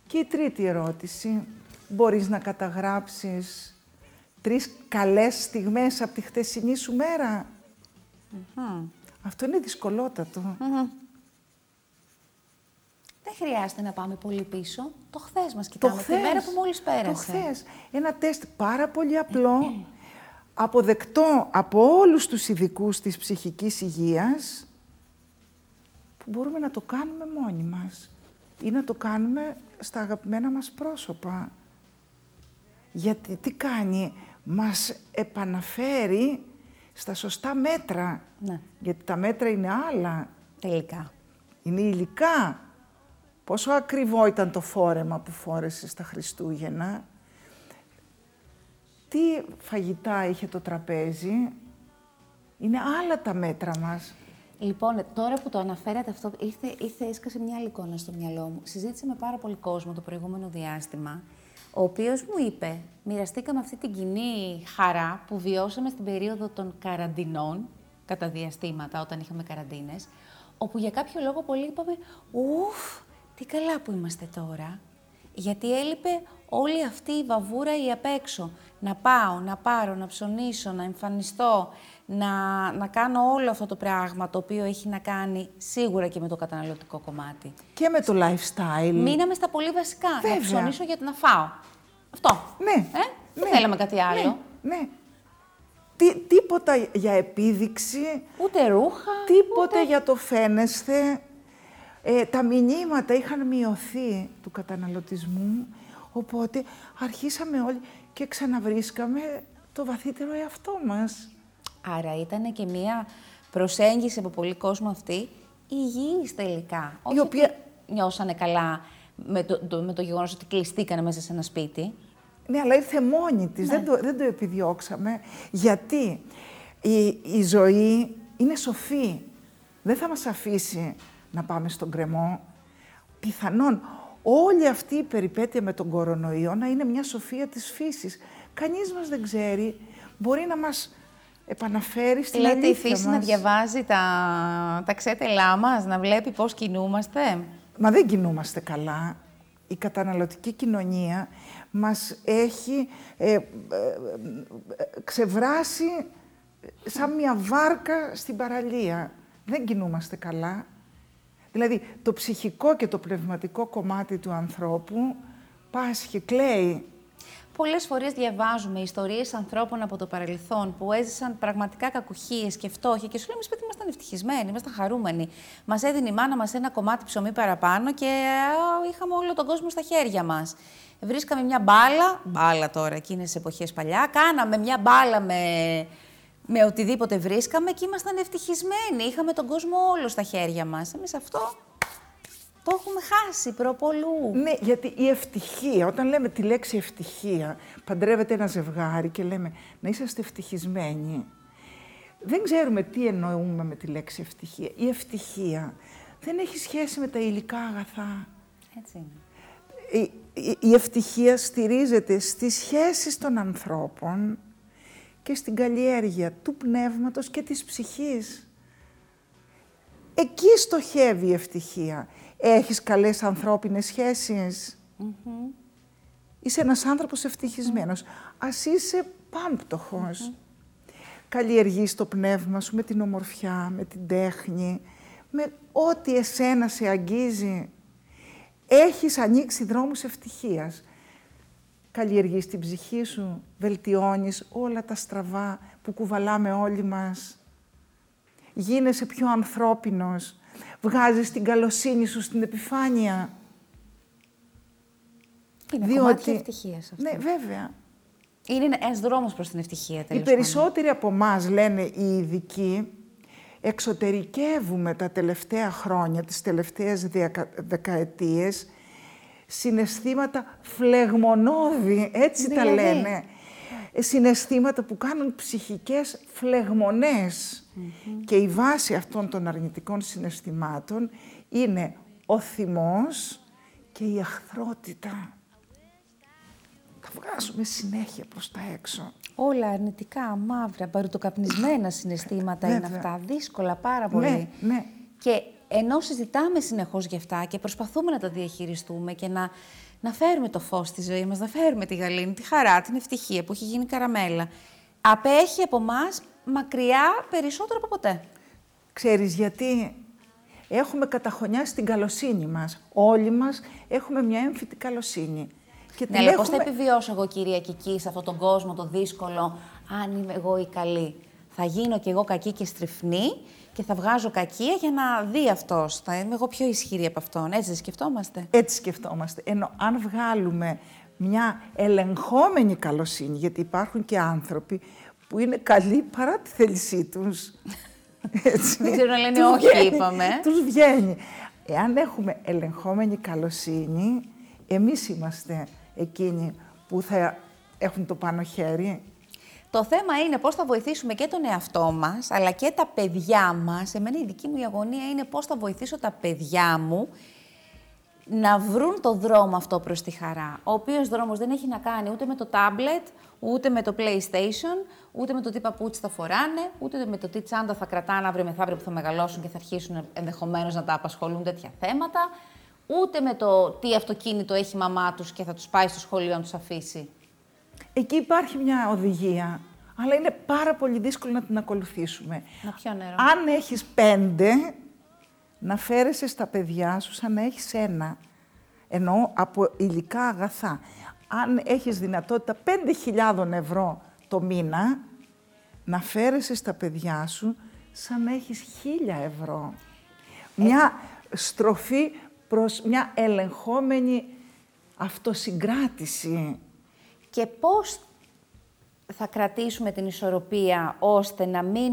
Και 0.06 0.19
η 0.19 0.25
τρίτη 0.25 0.64
ερώτηση, 0.64 1.47
μπορείς 1.88 2.29
να 2.29 2.38
καταγράψεις 2.38 3.76
τρεις 4.41 4.70
καλές 4.88 5.43
στιγμές 5.43 6.03
από 6.03 6.14
τη 6.14 6.20
χτεσινή 6.20 6.76
σου 6.76 6.94
μέρα; 6.94 7.47
Αυτό 9.22 9.44
είναι 9.44 9.58
δυσκολότατο. 9.58 10.41
Μμμ. 10.41 10.89
Δεν 13.26 13.48
χρειάζεται 13.48 13.82
να 13.82 13.92
πάμε 13.92 14.14
πολύ 14.14 14.42
πίσω. 14.42 14.90
Το 15.10 15.18
χθες 15.18 15.54
μας 15.54 15.68
κοιτάμε. 15.68 16.02
Τη 16.02 16.12
μέρα 16.12 16.42
που 16.42 16.50
μόλις 16.54 16.80
πέρασε. 16.82 17.32
Το 17.32 17.38
χθες. 17.38 17.64
Ένα 17.90 18.14
τεστ 18.14 18.44
πάρα 18.56 18.88
πολύ 18.88 19.18
απλό, 19.18 19.84
αποδεκτό 20.54 21.48
από 21.50 21.98
όλους 21.98 22.26
τους 22.26 22.48
ειδικούς 22.48 23.00
της 23.00 23.18
ψυχικής 23.18 23.80
υγείας, 23.80 24.66
που 26.18 26.30
μπορούμε 26.30 26.58
να 26.58 26.70
το 26.70 26.80
κάνουμε 26.80 27.26
μόνοι 27.40 27.62
μας 27.62 28.10
ή 28.62 28.70
να 28.70 28.84
το 28.84 28.94
κάνουμε 28.94 29.56
στα 29.78 30.00
αγαπημένα 30.00 30.50
μας 30.50 30.70
πρόσωπα. 30.70 31.50
Γιατί 32.92 33.36
τι 33.36 33.52
κάνει, 33.52 34.12
μας 34.44 34.96
επαναφέρει 35.10 36.44
στα 36.92 37.14
σωστά 37.14 37.54
μέτρα. 37.54 38.22
Ναι. 38.38 38.60
Γιατί 38.78 39.04
τα 39.04 39.16
μέτρα 39.16 39.48
είναι 39.48 39.68
άλλα. 39.72 40.28
Τελικά. 40.60 41.12
Είναι 41.62 41.80
υλικά. 41.80 42.60
Πόσο 43.46 43.70
ακριβό 43.70 44.26
ήταν 44.26 44.50
το 44.50 44.60
φόρεμα 44.60 45.19
που 45.19 45.31
φόρεσες 45.31 45.91
στα 45.91 46.03
Χριστούγεννα; 46.03 47.05
Τι 49.08 49.19
φαγητά 49.58 50.26
είχε 50.26 50.46
το 50.46 50.60
τραπέζι; 50.60 51.53
Είναι 52.58 52.79
άλλα 53.03 53.22
τα 53.22 53.34
μέτρα 53.34 53.79
μας. 53.79 54.15
Λοιπόν, 54.58 55.05
τώρα 55.15 55.34
που 55.34 55.48
το 55.48 55.58
αναφέρατε 55.58 56.10
αυτό, 56.10 56.31
ήρθε, 56.38 56.74
ήρθε 56.79 57.05
έσκασε 57.05 57.38
μια 57.38 57.56
άλλη 57.56 57.67
εικόνα 57.67 57.96
στο 57.96 58.12
μυαλό 58.12 58.44
μου. 58.48 58.60
Συζήτησα 58.62 59.06
με 59.06 59.15
πάρα 59.15 59.36
πολύ 59.36 59.55
κόσμο 59.55 59.93
το 59.93 60.00
προηγούμενο 60.00 60.48
διάστημα, 60.48 61.22
ο 61.72 61.82
οποίος 61.82 62.22
μου 62.22 62.46
είπε, 62.46 62.79
μοιραστήκαμε 63.03 63.58
αυτή 63.58 63.76
την 63.76 63.93
κοινή 63.93 64.62
χαρά 64.76 65.20
που 65.26 65.38
βιώσαμε 65.38 65.88
στην 65.88 66.05
περίοδο 66.05 66.48
των 66.48 66.74
καραντινών, 66.79 67.69
κατά 68.06 68.29
διαστήματα 68.29 69.00
όταν 69.00 69.20
είχαμε 69.20 69.43
καραντίνες, 69.43 70.08
όπου 70.58 70.79
για 70.79 70.91
κάποιο 70.91 71.20
λόγο 71.20 71.43
πολλοί 71.43 71.67
είπαμε, 71.67 71.96
ουφ, 72.31 73.05
τι 73.36 73.44
καλά 73.44 73.81
που 73.81 73.93
είμαστε 73.93 74.28
τώρα. 74.34 74.78
Γιατί 75.34 75.78
έλειπε 75.78 76.08
όλη 76.48 76.84
αυτή 76.84 77.12
η 77.12 77.24
βαβούρα 77.24 77.76
η 77.84 77.90
απ' 77.90 78.05
έξω. 78.05 78.50
Να 78.78 78.94
πάω, 78.94 79.40
να 79.40 79.56
πάρω, 79.56 79.94
να 79.94 80.06
ψωνίσω, 80.06 80.72
να 80.72 80.82
εμφανιστώ, 80.82 81.72
να, 82.06 82.26
να 82.72 82.86
κάνω 82.86 83.32
όλο 83.32 83.50
αυτό 83.50 83.66
το 83.66 83.76
πράγμα 83.76 84.31
το 84.31 84.38
οποίο 84.38 84.64
έχει 84.64 84.88
να 84.88 84.98
κάνει 84.98 85.48
σίγουρα 85.56 86.08
και 86.08 86.20
με 86.20 86.28
το 86.28 86.36
καταναλωτικό 86.36 86.98
κομμάτι. 87.05 87.52
Και 87.74 87.88
με 87.88 88.00
το 88.00 88.12
lifestyle. 88.12 88.93
Μείναμε 88.93 89.34
στα 89.34 89.48
πολύ 89.48 89.70
βασικά. 89.70 90.08
Βέβαια. 90.22 90.36
Να 90.36 90.43
ψωνίσω 90.43 90.84
για 90.84 90.96
να 91.00 91.12
φάω. 91.12 91.48
Αυτό. 92.14 92.43
Ναι. 92.58 92.72
Ε; 92.72 93.06
Δεν 93.34 93.44
ναι, 93.44 93.55
θέλαμε 93.55 93.76
κάτι 93.76 94.00
άλλο. 94.00 94.38
Ναι, 94.62 94.76
ναι. 94.76 94.88
Τι, 95.96 96.14
τι 96.14 96.36
Τίποτα 96.46 96.76
για 96.93 97.12
επίδειξη, 97.12 98.22
Ούτε 98.38 98.69
ρούχα. 98.69 99.10
τίποτε 99.26 99.84
για 99.84 100.02
το 100.02 100.14
φαίνεσθε. 100.14 101.20
Ε, 102.08 102.25
τα 102.25 102.43
μηνύματα 102.43 103.15
είχαν 103.15 103.46
μειωθεί 103.46 104.29
του 104.43 104.51
καταναλωτισμού, 104.51 105.67
οπότε 106.13 106.65
αρχίσαμε 107.01 107.60
όλοι 107.60 107.81
και 108.13 108.27
ξαναβρίσκαμε 108.27 109.20
το 109.72 109.84
βαθύτερο 109.84 110.32
εαυτό 110.32 110.72
μας. 110.86 111.29
Άρα 111.86 112.20
ήταν 112.20 112.53
και 112.53 112.65
μία 112.67 113.06
προσέγγιση 113.51 114.19
από 114.19 114.29
πολύ 114.29 114.55
κόσμο 114.55 114.89
αυτή 114.89 115.29
υγιής 115.69 116.34
τελικά. 116.34 117.01
Όχι 117.03 117.19
οποία- 117.19 117.44
ότι 117.86 117.93
νιώσανε 117.93 118.34
καλά 118.34 118.81
με 119.27 119.43
το, 119.43 119.58
το, 119.58 119.82
με 119.82 119.93
το 119.93 120.03
γεγονός 120.03 120.32
ότι 120.34 120.44
κλειστήκανε 120.44 121.03
μέσα 121.03 121.20
σε 121.20 121.32
ένα 121.32 121.43
σπίτι. 121.43 121.93
Ναι, 122.46 122.60
αλλά 122.60 122.75
ήρθε 122.75 123.01
μόνη 123.01 123.48
της, 123.48 123.69
δεν, 123.69 123.84
το, 123.84 123.96
δεν 123.96 124.19
το 124.19 124.25
επιδιώξαμε. 124.25 125.20
Γιατί 125.51 126.20
η, 126.81 127.06
η 127.22 127.43
ζωή 127.44 128.17
είναι 128.36 128.56
σοφή. 128.56 129.20
Δεν 129.82 129.96
θα 129.96 130.08
μας 130.08 130.27
αφήσει 130.27 130.94
να 131.36 131.44
πάμε 131.44 131.69
στον 131.69 131.90
κρεμό. 131.90 132.40
Πιθανόν 133.20 133.81
όλη 134.22 134.69
αυτή 134.69 134.94
η 134.94 135.02
περιπέτεια 135.02 135.62
με 135.62 135.72
τον 135.72 135.90
κορονοϊό 135.90 136.55
να 136.55 136.66
είναι 136.66 136.84
μια 136.84 137.02
σοφία 137.02 137.46
της 137.46 137.70
φύσης. 137.70 138.19
Κανείς 138.55 138.93
μας 138.93 139.08
δεν 139.08 139.22
ξέρει. 139.22 139.81
Μπορεί 140.19 140.44
να 140.48 140.56
μας 140.56 140.96
επαναφέρει 141.46 142.24
στην 142.24 142.40
Λέτε 142.40 142.55
η 142.55 142.58
αλήθεια 142.58 142.90
φύση 142.90 143.06
να 143.06 143.12
μας. 143.12 143.24
διαβάζει 143.24 143.84
τα, 143.84 144.02
τα 144.86 144.94
ξέτελά 144.94 145.56
μας, 145.56 145.84
να 145.84 145.98
βλέπει 145.98 146.31
πώς 146.31 146.55
κινούμαστε; 146.55 147.20
Μα 147.78 147.90
δεν 147.90 148.06
κινούμαστε 148.06 148.60
καλά. 148.60 149.16
Η 149.69 149.76
καταναλωτική 149.76 150.52
κοινωνία 150.52 151.28
μας 151.70 152.19
έχει 152.24 152.88
ε, 153.16 153.32
ε, 153.32 153.34
ε, 153.34 153.40
ξεβράσει 155.05 156.06
σαν 156.84 157.14
μια 157.14 157.36
βάρκα 157.38 158.14
στην 158.14 158.36
παραλία. 158.36 159.12
Δεν 159.44 159.64
κινούμαστε 159.64 160.16
καλά. 160.16 160.66
Δηλαδή, 161.56 161.82
το 162.03 162.13
ψυχικό 162.13 162.77
και 162.77 162.89
το 162.89 162.98
πνευματικό 162.98 163.67
κομμάτι 163.67 164.19
του 164.19 164.32
ανθρώπου 164.32 165.17
πάσχει, 165.70 166.20
κλαίει. 166.20 166.86
Πολλές 167.56 167.86
φορές 167.86 168.13
διαβάζουμε 168.13 168.81
ιστορίες 168.81 169.34
ανθρώπων 169.34 169.82
από 169.82 169.96
το 169.96 170.06
παρελθόν 170.06 170.75
που 170.79 170.93
έζησαν 170.93 171.39
πραγματικά 171.39 171.91
κακουχίες 171.91 172.56
και 172.56 172.69
φτώχεια 172.69 173.08
και 173.08 173.19
σου 173.19 173.27
λέμε, 173.27 173.34
εμείς 173.34 173.48
παιδί, 173.48 173.63
ήμασταν 173.63 173.89
ευτυχισμένοι, 173.89 174.48
ήμασταν 174.48 174.72
χαρούμενοι. 174.72 175.29
Μας 175.65 175.82
έδινε 175.82 176.08
η 176.08 176.13
μάνα 176.13 176.36
μας 176.36 176.55
ένα 176.55 176.70
κομμάτι 176.70 177.05
ψωμί 177.05 177.32
παραπάνω 177.32 177.94
και 177.94 178.06
α, 178.06 178.91
είχαμε 178.91 179.15
όλο 179.15 179.34
τον 179.34 179.46
κόσμο 179.46 179.70
στα 179.70 179.82
χέρια 179.82 180.22
μας. 180.22 180.55
Βρίσκαμε 181.01 181.43
μια 181.43 181.60
μπάλα, 181.60 182.20
μπάλα 182.25 182.70
τώρα 182.70 182.94
εκείνες 182.94 183.25
τις 183.25 183.34
εποχές 183.34 183.72
παλιά, 183.72 184.10
κάναμε 184.13 184.56
μια 184.56 184.79
μπάλα 184.79 185.20
με, 185.20 185.43
με 186.46 186.65
οτιδήποτε 186.65 187.19
βρίσκαμε 187.19 187.70
και 187.72 187.84
ήμασταν 187.84 188.17
ευτυχισμένοι. 188.17 189.03
Είχαμε 189.08 189.32
τον 189.32 189.46
κόσμο 189.46 189.76
όλο 189.96 190.08
στα 190.08 190.22
χέρια 190.22 190.65
μας. 190.65 190.94
Εμείς 190.94 191.15
αυτό 191.15 191.38
το 192.62 192.76
έχουμε 192.81 193.00
χάσει 193.00 193.53
προπολού. 193.53 194.31
Ναι, 194.32 194.53
γιατί 194.60 194.93
η 194.96 195.08
ευτυχία, 195.08 195.86
όταν 195.86 196.08
λέμε 196.08 196.29
τη 196.29 196.43
λέξη 196.43 196.76
ευτυχία, 196.76 197.56
παντρεύεται 197.84 198.34
ένα 198.34 198.46
ζευγάρι 198.46 199.08
και 199.08 199.22
λέμε 199.22 199.53
να 199.81 199.88
είσαστε 199.88 200.20
ευτυχισμένοι. 200.20 201.24
Δεν 202.20 202.43
ξέρουμε 202.43 202.82
τι 202.82 203.06
εννοούμε 203.06 203.65
με 203.65 203.74
τη 203.74 203.86
λέξη 203.86 204.20
ευτυχία. 204.22 204.70
Η 204.76 204.88
ευτυχία 204.88 205.74
δεν 206.20 206.38
έχει 206.38 206.58
σχέση 206.58 207.00
με 207.00 207.08
τα 207.08 207.19
υλικά 207.19 207.58
αγαθά. 207.58 208.26
Έτσι 208.79 208.93
είναι. 208.98 209.20
Η, 210.05 210.12
η- 210.50 210.56
η 210.60 210.74
ευτυχία 210.74 211.36
στηρίζεται 211.36 212.19
στις 212.19 212.55
σχέσεις 212.55 213.19
των 213.19 213.38
ανθρώπων 213.38 214.38
και 215.26 215.34
στην 215.34 215.54
καλλιέργεια 215.54 216.32
του 216.32 216.54
πνεύματος 216.54 217.30
και 217.30 217.42
της 217.42 217.64
ψυχής. 217.64 218.48
Εκεί 220.14 220.58
στοχεύει 220.58 221.26
η 221.26 221.32
ευτυχία. 221.32 222.08
Έχεις 222.36 222.82
καλές 222.82 223.22
ανθρώπινες 223.22 223.86
σχέσεις. 223.86 224.78
Είσαι 226.40 226.60
ένας 226.60 226.84
άνθρωπος 226.84 227.24
ευτυχισμένος. 227.24 228.04
Ας 228.38 228.64
είσαι 228.64 229.06
πάμπτωχος. 229.30 230.32
Καλλιεργείς 231.28 231.94
το 231.94 232.06
πνεύμα 232.06 232.60
σου 232.60 232.76
με 232.76 232.82
την 232.82 233.00
ομορφιά, 233.00 233.72
με 233.76 233.84
την 233.84 234.06
τέχνη, 234.06 234.80
με 235.30 235.52
ό,τι 235.72 236.16
εσένα 236.16 236.68
σε 236.68 236.88
αγγίζει. 236.88 237.70
Έχεις 238.66 239.18
ανοίξει 239.18 239.64
δρόμους 239.64 240.04
ευτυχίας. 240.04 240.84
Καλλιεργείς 241.96 242.46
την 242.46 242.60
ψυχή 242.60 243.05
σου, 243.05 243.43
βελτιώνεις 243.58 244.46
όλα 244.50 244.84
τα 244.84 244.94
στραβά 244.94 245.58
που 245.82 245.93
κουβαλάμε 245.93 246.53
όλοι 246.53 246.82
μας. 246.82 247.38
Γίνεσαι 248.55 249.06
πιο 249.06 249.31
ανθρώπινος, 249.31 250.38
βγάζεις 250.81 251.31
την 251.32 251.44
καλοσύνη 251.44 252.06
σου 252.06 252.20
στην 252.20 252.43
επιφάνεια. 252.43 253.31
Είναι 255.74 255.94
κομμάτι 255.94 256.31
ευτυχίας 256.31 256.93
αυτό. 256.93 257.03
Ναι, 257.03 257.19
βέβαια. 257.19 257.70
Είναι 258.46 258.76
ένας 258.81 259.00
δρόμος 259.00 259.34
προς 259.34 259.48
την 259.48 259.58
ευτυχία, 259.58 260.00
Οι 260.00 260.05
τέλος 260.05 260.22
περισσότεροι 260.22 260.88
από 260.88 261.08
εμάς, 261.08 261.48
λένε 261.48 261.82
οι 261.82 262.17
ειδικοί, 262.17 262.93
εξωτερικεύουμε 263.60 264.94
τα 264.94 265.10
τελευταία 265.10 265.70
χρόνια, 265.70 266.22
τις 266.22 266.43
τελευταίες 266.43 267.08
δεκα, 267.08 267.48
δεκαετίες, 267.56 268.67
συναισθήματα 269.46 270.58
φλεγμονώδη, 270.62 272.10
έτσι 272.15 272.48
τα 272.48 272.60
Δηλαδή; 272.62 272.74
λένε. 272.74 273.24
Ε, 273.93 274.03
Συναισθήματα 274.03 274.82
που 274.82 274.96
κάνουν 274.96 275.34
ψυχικές 275.34 276.20
φλεγμονές. 276.32 277.67
Και 278.24 278.36
η 278.36 278.48
βάση 278.48 278.94
αυτών 278.94 279.29
των 279.29 279.46
αρνητικών 279.48 280.00
συναισθημάτων 280.00 281.10
είναι 281.48 281.96
ο 282.26 282.41
θυμός 282.41 283.41
και 283.93 284.05
η 284.05 284.20
αχθρότητα. 284.20 285.36
Τα 287.00 287.08
βγάζουμε 287.20 287.65
συνέχεια 287.65 288.24
προς 288.29 288.50
τα 288.50 288.60
έξω. 288.72 289.12
Όλα 289.34 289.69
αρνητικά, 289.69 290.36
μαύρα, 290.36 290.86
μπαρουτοκαπνισμένα 290.86 291.91
συναισθήματα 291.91 292.67
είναι 292.67 292.81
Βέβαια. 292.81 292.96
αυτά. 292.96 293.20
Δύσκολα 293.26 293.74
πάρα 293.74 294.08
πολύ. 294.08 294.26
Ναι, 294.26 294.48
ναι. 294.60 294.84
Και 295.19 295.43
ενώ 295.69 296.01
συζητάμε 296.01 296.61
συνεχώς 296.61 297.06
γι' 297.06 297.17
αυτά 297.17 297.44
και 297.44 297.58
προσπαθούμε 297.58 298.11
να 298.11 298.19
τα 298.19 298.29
διαχειριστούμε 298.29 299.13
και 299.13 299.29
να, 299.29 299.51
να 300.01 300.13
φέρουμε 300.13 300.49
το 300.49 300.58
φως 300.58 300.89
στη 300.89 301.03
ζωή 301.03 301.25
μας, 301.27 301.39
να 301.39 301.46
φέρουμε 301.46 301.87
τη 301.87 301.94
γαλήνη, 301.94 302.32
τη 302.32 302.43
χαρά, 302.43 302.81
την 302.81 302.94
ευτυχία 302.94 303.44
που 303.44 303.53
έχει 303.53 303.65
γίνει 303.65 303.85
καραμέλα, 303.87 304.49
απέχει 305.01 305.63
από 305.63 305.77
εμά 305.77 306.01
μακριά 306.44 307.03
περισσότερο 307.31 307.79
από 307.79 307.89
ποτέ. 307.89 308.20
Ξέρεις 308.93 309.35
γιατί; 309.35 309.94
Έχουμε 310.69 311.06
καταχωνιάσει 311.06 311.75
την 311.75 311.85
καλοσύνη 311.85 312.46
μας. 312.46 312.81
Όλοι 312.93 313.31
μας 313.31 313.61
έχουμε 313.89 314.23
μια 314.23 314.41
έμφυτη 314.41 314.77
καλοσύνη. 314.77 315.49
Και 315.96 316.06
Ναι, 316.11 316.17
την 316.19 316.29
αλλά 316.29 316.37
πώς 316.37 316.49
θα 316.49 316.56
έχουμε- 316.56 316.73
επιβιώσω 316.75 317.13
εγώ, 317.13 317.27
κυρία 317.27 317.61
Κική, 317.61 318.01
σε 318.01 318.08
αυτόν 318.08 318.25
τον 318.25 318.37
κόσμο 318.39 318.75
το 318.75 318.87
δύσκολο, 318.87 319.58
αν 320.03 320.17
είμαι 320.17 320.32
εγώ 320.32 320.56
η 320.56 320.67
καλή. 320.67 321.15
Θα 321.51 321.65
γίνω 321.65 321.99
κι 321.99 322.08
εγώ 322.08 322.25
κακή 322.25 322.53
και 322.53 322.65
στριφνή 322.65 323.32
και 323.76 323.82
θα 323.82 323.94
βγάζω 323.94 324.30
κακία 324.30 324.72
για 324.80 324.90
να 324.90 325.22
δει 325.22 325.48
αυτός. 325.48 326.00
Θα 326.00 326.16
είμαι 326.16 326.34
εγώ 326.34 326.46
πιο 326.46 326.66
ισχυρή 326.66 327.06
από 327.06 327.18
αυτόν. 327.18 327.52
Έτσι 327.52 327.66
δεν 327.66 327.76
σκεφτόμαστε. 327.76 328.46
Έτσι 328.50 328.76
σκεφτόμαστε. 328.76 329.42
Ενώ 329.44 329.70
αν 329.76 330.00
βγάλουμε 330.00 330.78
μια 331.16 331.62
ελεγχόμενη 331.74 332.76
καλοσύνη, 332.76 333.38
γιατί 333.38 333.60
υπάρχουν 333.60 334.04
και 334.04 334.18
άνθρωποι 334.18 334.80
που 335.28 335.38
είναι 335.38 335.56
καλοί 335.56 336.02
παρά 336.02 336.38
τη 336.38 336.50
θέλησή 336.50 337.04
τους. 337.04 337.52
Έτσι. 338.54 338.82
Δεν 338.82 338.92
ξέρουν 338.92 339.10
να 339.10 339.18
λένε 339.18 339.38
Τους 339.38 339.46
όχι, 339.46 339.66
βγαίνει, 339.66 339.94
είπαμε. 339.96 340.28
Τους 340.42 340.62
βγαίνει. 340.64 341.16
Εάν 341.66 341.96
έχουμε 341.96 342.36
ελεγχόμενη 342.44 343.16
καλοσύνη, 343.16 344.20
εμείς 344.66 345.08
είμαστε 345.08 345.66
εκείνοι 345.94 346.52
που 346.88 347.02
θα 347.02 347.36
έχουν 347.78 348.06
το 348.06 348.14
πάνω 348.14 348.42
χέρι. 348.42 349.02
Το 349.76 349.84
θέμα 349.84 350.18
είναι 350.26 350.38
πώς 350.38 350.54
θα 350.54 350.64
βοηθήσουμε 350.64 351.14
και 351.14 351.26
τον 351.26 351.44
εαυτό 351.44 351.92
μας, 351.92 352.30
αλλά 352.30 352.50
και 352.50 352.72
τα 352.76 352.86
παιδιά 352.86 353.52
μας. 353.52 353.94
Εμένα 353.94 354.18
η 354.18 354.24
δική 354.24 354.48
μου 354.48 354.56
η 354.56 354.64
αγωνία 354.64 355.08
είναι 355.08 355.24
πώς 355.24 355.46
θα 355.46 355.56
βοηθήσω 355.56 355.98
τα 355.98 356.10
παιδιά 356.20 356.78
μου 356.78 357.08
να 358.24 358.58
βρουν 358.58 359.00
το 359.00 359.12
δρόμο 359.12 359.56
αυτό 359.56 359.80
προς 359.80 360.02
τη 360.02 360.10
χαρά. 360.10 360.60
Ο 360.64 360.72
οποίος 360.72 361.08
δρόμος 361.08 361.38
δεν 361.38 361.50
έχει 361.50 361.66
να 361.66 361.78
κάνει 361.78 362.10
ούτε 362.10 362.26
με 362.26 362.34
το 362.34 362.46
τάμπλετ, 362.46 363.06
ούτε 363.38 363.68
με 363.68 363.82
το 363.82 363.94
PlayStation, 363.98 364.86
ούτε 365.12 365.32
με 365.32 365.40
το 365.40 365.50
τι 365.50 365.60
παπούτσι 365.60 366.00
θα 366.00 366.08
φοράνε, 366.08 366.70
ούτε 366.78 367.06
με 367.06 367.16
το 367.16 367.28
τι 367.28 367.42
τσάντα 367.42 367.74
θα 367.74 367.86
κρατάνε 367.86 368.28
αύριο 368.28 368.44
μεθαύριο 368.44 368.76
που 368.76 368.82
θα 368.82 368.90
μεγαλώσουν 368.90 369.42
και 369.42 369.48
θα 369.48 369.56
αρχίσουν 369.56 370.06
ενδεχομένως 370.12 370.74
να 370.74 370.84
τα 370.84 370.94
απασχολούν 370.94 371.42
τέτοια 371.42 371.70
θέματα, 371.80 372.30
ούτε 372.86 373.20
με 373.20 373.34
το 373.34 373.70
τι 373.70 373.94
αυτοκίνητο 373.94 374.54
έχει 374.54 374.76
η 374.76 374.78
μαμά 374.78 375.14
τους 375.14 375.32
και 375.32 375.44
θα 375.44 375.54
τους 375.54 375.68
πάει 375.68 375.88
στο 375.88 375.98
σχολείο 375.98 376.34
να 376.34 376.40
τους 376.40 376.54
αφήσει. 376.54 377.10
Εκεί 377.98 378.17
υπάρχει 378.17 378.56
μια 378.56 378.88
οδηγία, 378.91 379.60
αλλά 379.96 380.15
είναι 380.15 380.31
πάρα 380.31 380.74
πολύ 380.74 380.98
δύσκολο 380.98 381.32
να 381.32 381.43
την 381.43 381.58
ακολουθήσουμε. 381.58 382.43
Να 382.62 382.72
πιω 382.72 382.94
νερό. 382.94 383.15
Αν 383.19 383.46
έχεις 383.46 383.84
πέντε, 383.84 384.74
να 385.58 385.76
φέρεσαι 385.76 386.26
στα 386.26 386.46
παιδιά 386.46 387.00
σου 387.00 387.12
σαν 387.12 387.32
να 387.32 387.43
έχεις 387.43 387.74
ένα. 387.74 388.17
Εννοώ 388.88 389.31
από 389.34 389.70
υλικά 389.76 390.29
αγαθά. 390.29 390.81
Αν 391.29 391.62
έχεις 391.65 391.98
δυνατότητα 391.98 392.56
5.000 393.34 393.53
ευρώ 393.53 394.03
το 394.29 394.41
μήνα, 394.41 394.98
να 395.84 396.00
φέρεσαι 396.00 396.55
στα 396.55 396.74
παιδιά 396.74 397.26
σου 397.26 397.56
σαν 397.93 398.22
να 398.22 398.34
έχεις 398.34 398.60
χίλια 398.60 399.17
ευρώ. 399.17 399.74
Μια 400.55 400.93
στροφή 401.32 402.12
προς 402.48 402.82
μια 402.82 403.12
ελεγχόμενη 403.15 404.24
αυτοσυγκράτηση. 404.96 406.58
Και 407.36 407.46
πώς 407.46 408.00
θα 409.14 409.26
κρατήσουμε 409.26 409.93
την 409.93 410.06
ισορροπία 410.06 410.96
ώστε 410.98 411.46
να 411.46 411.62
μην 411.62 411.93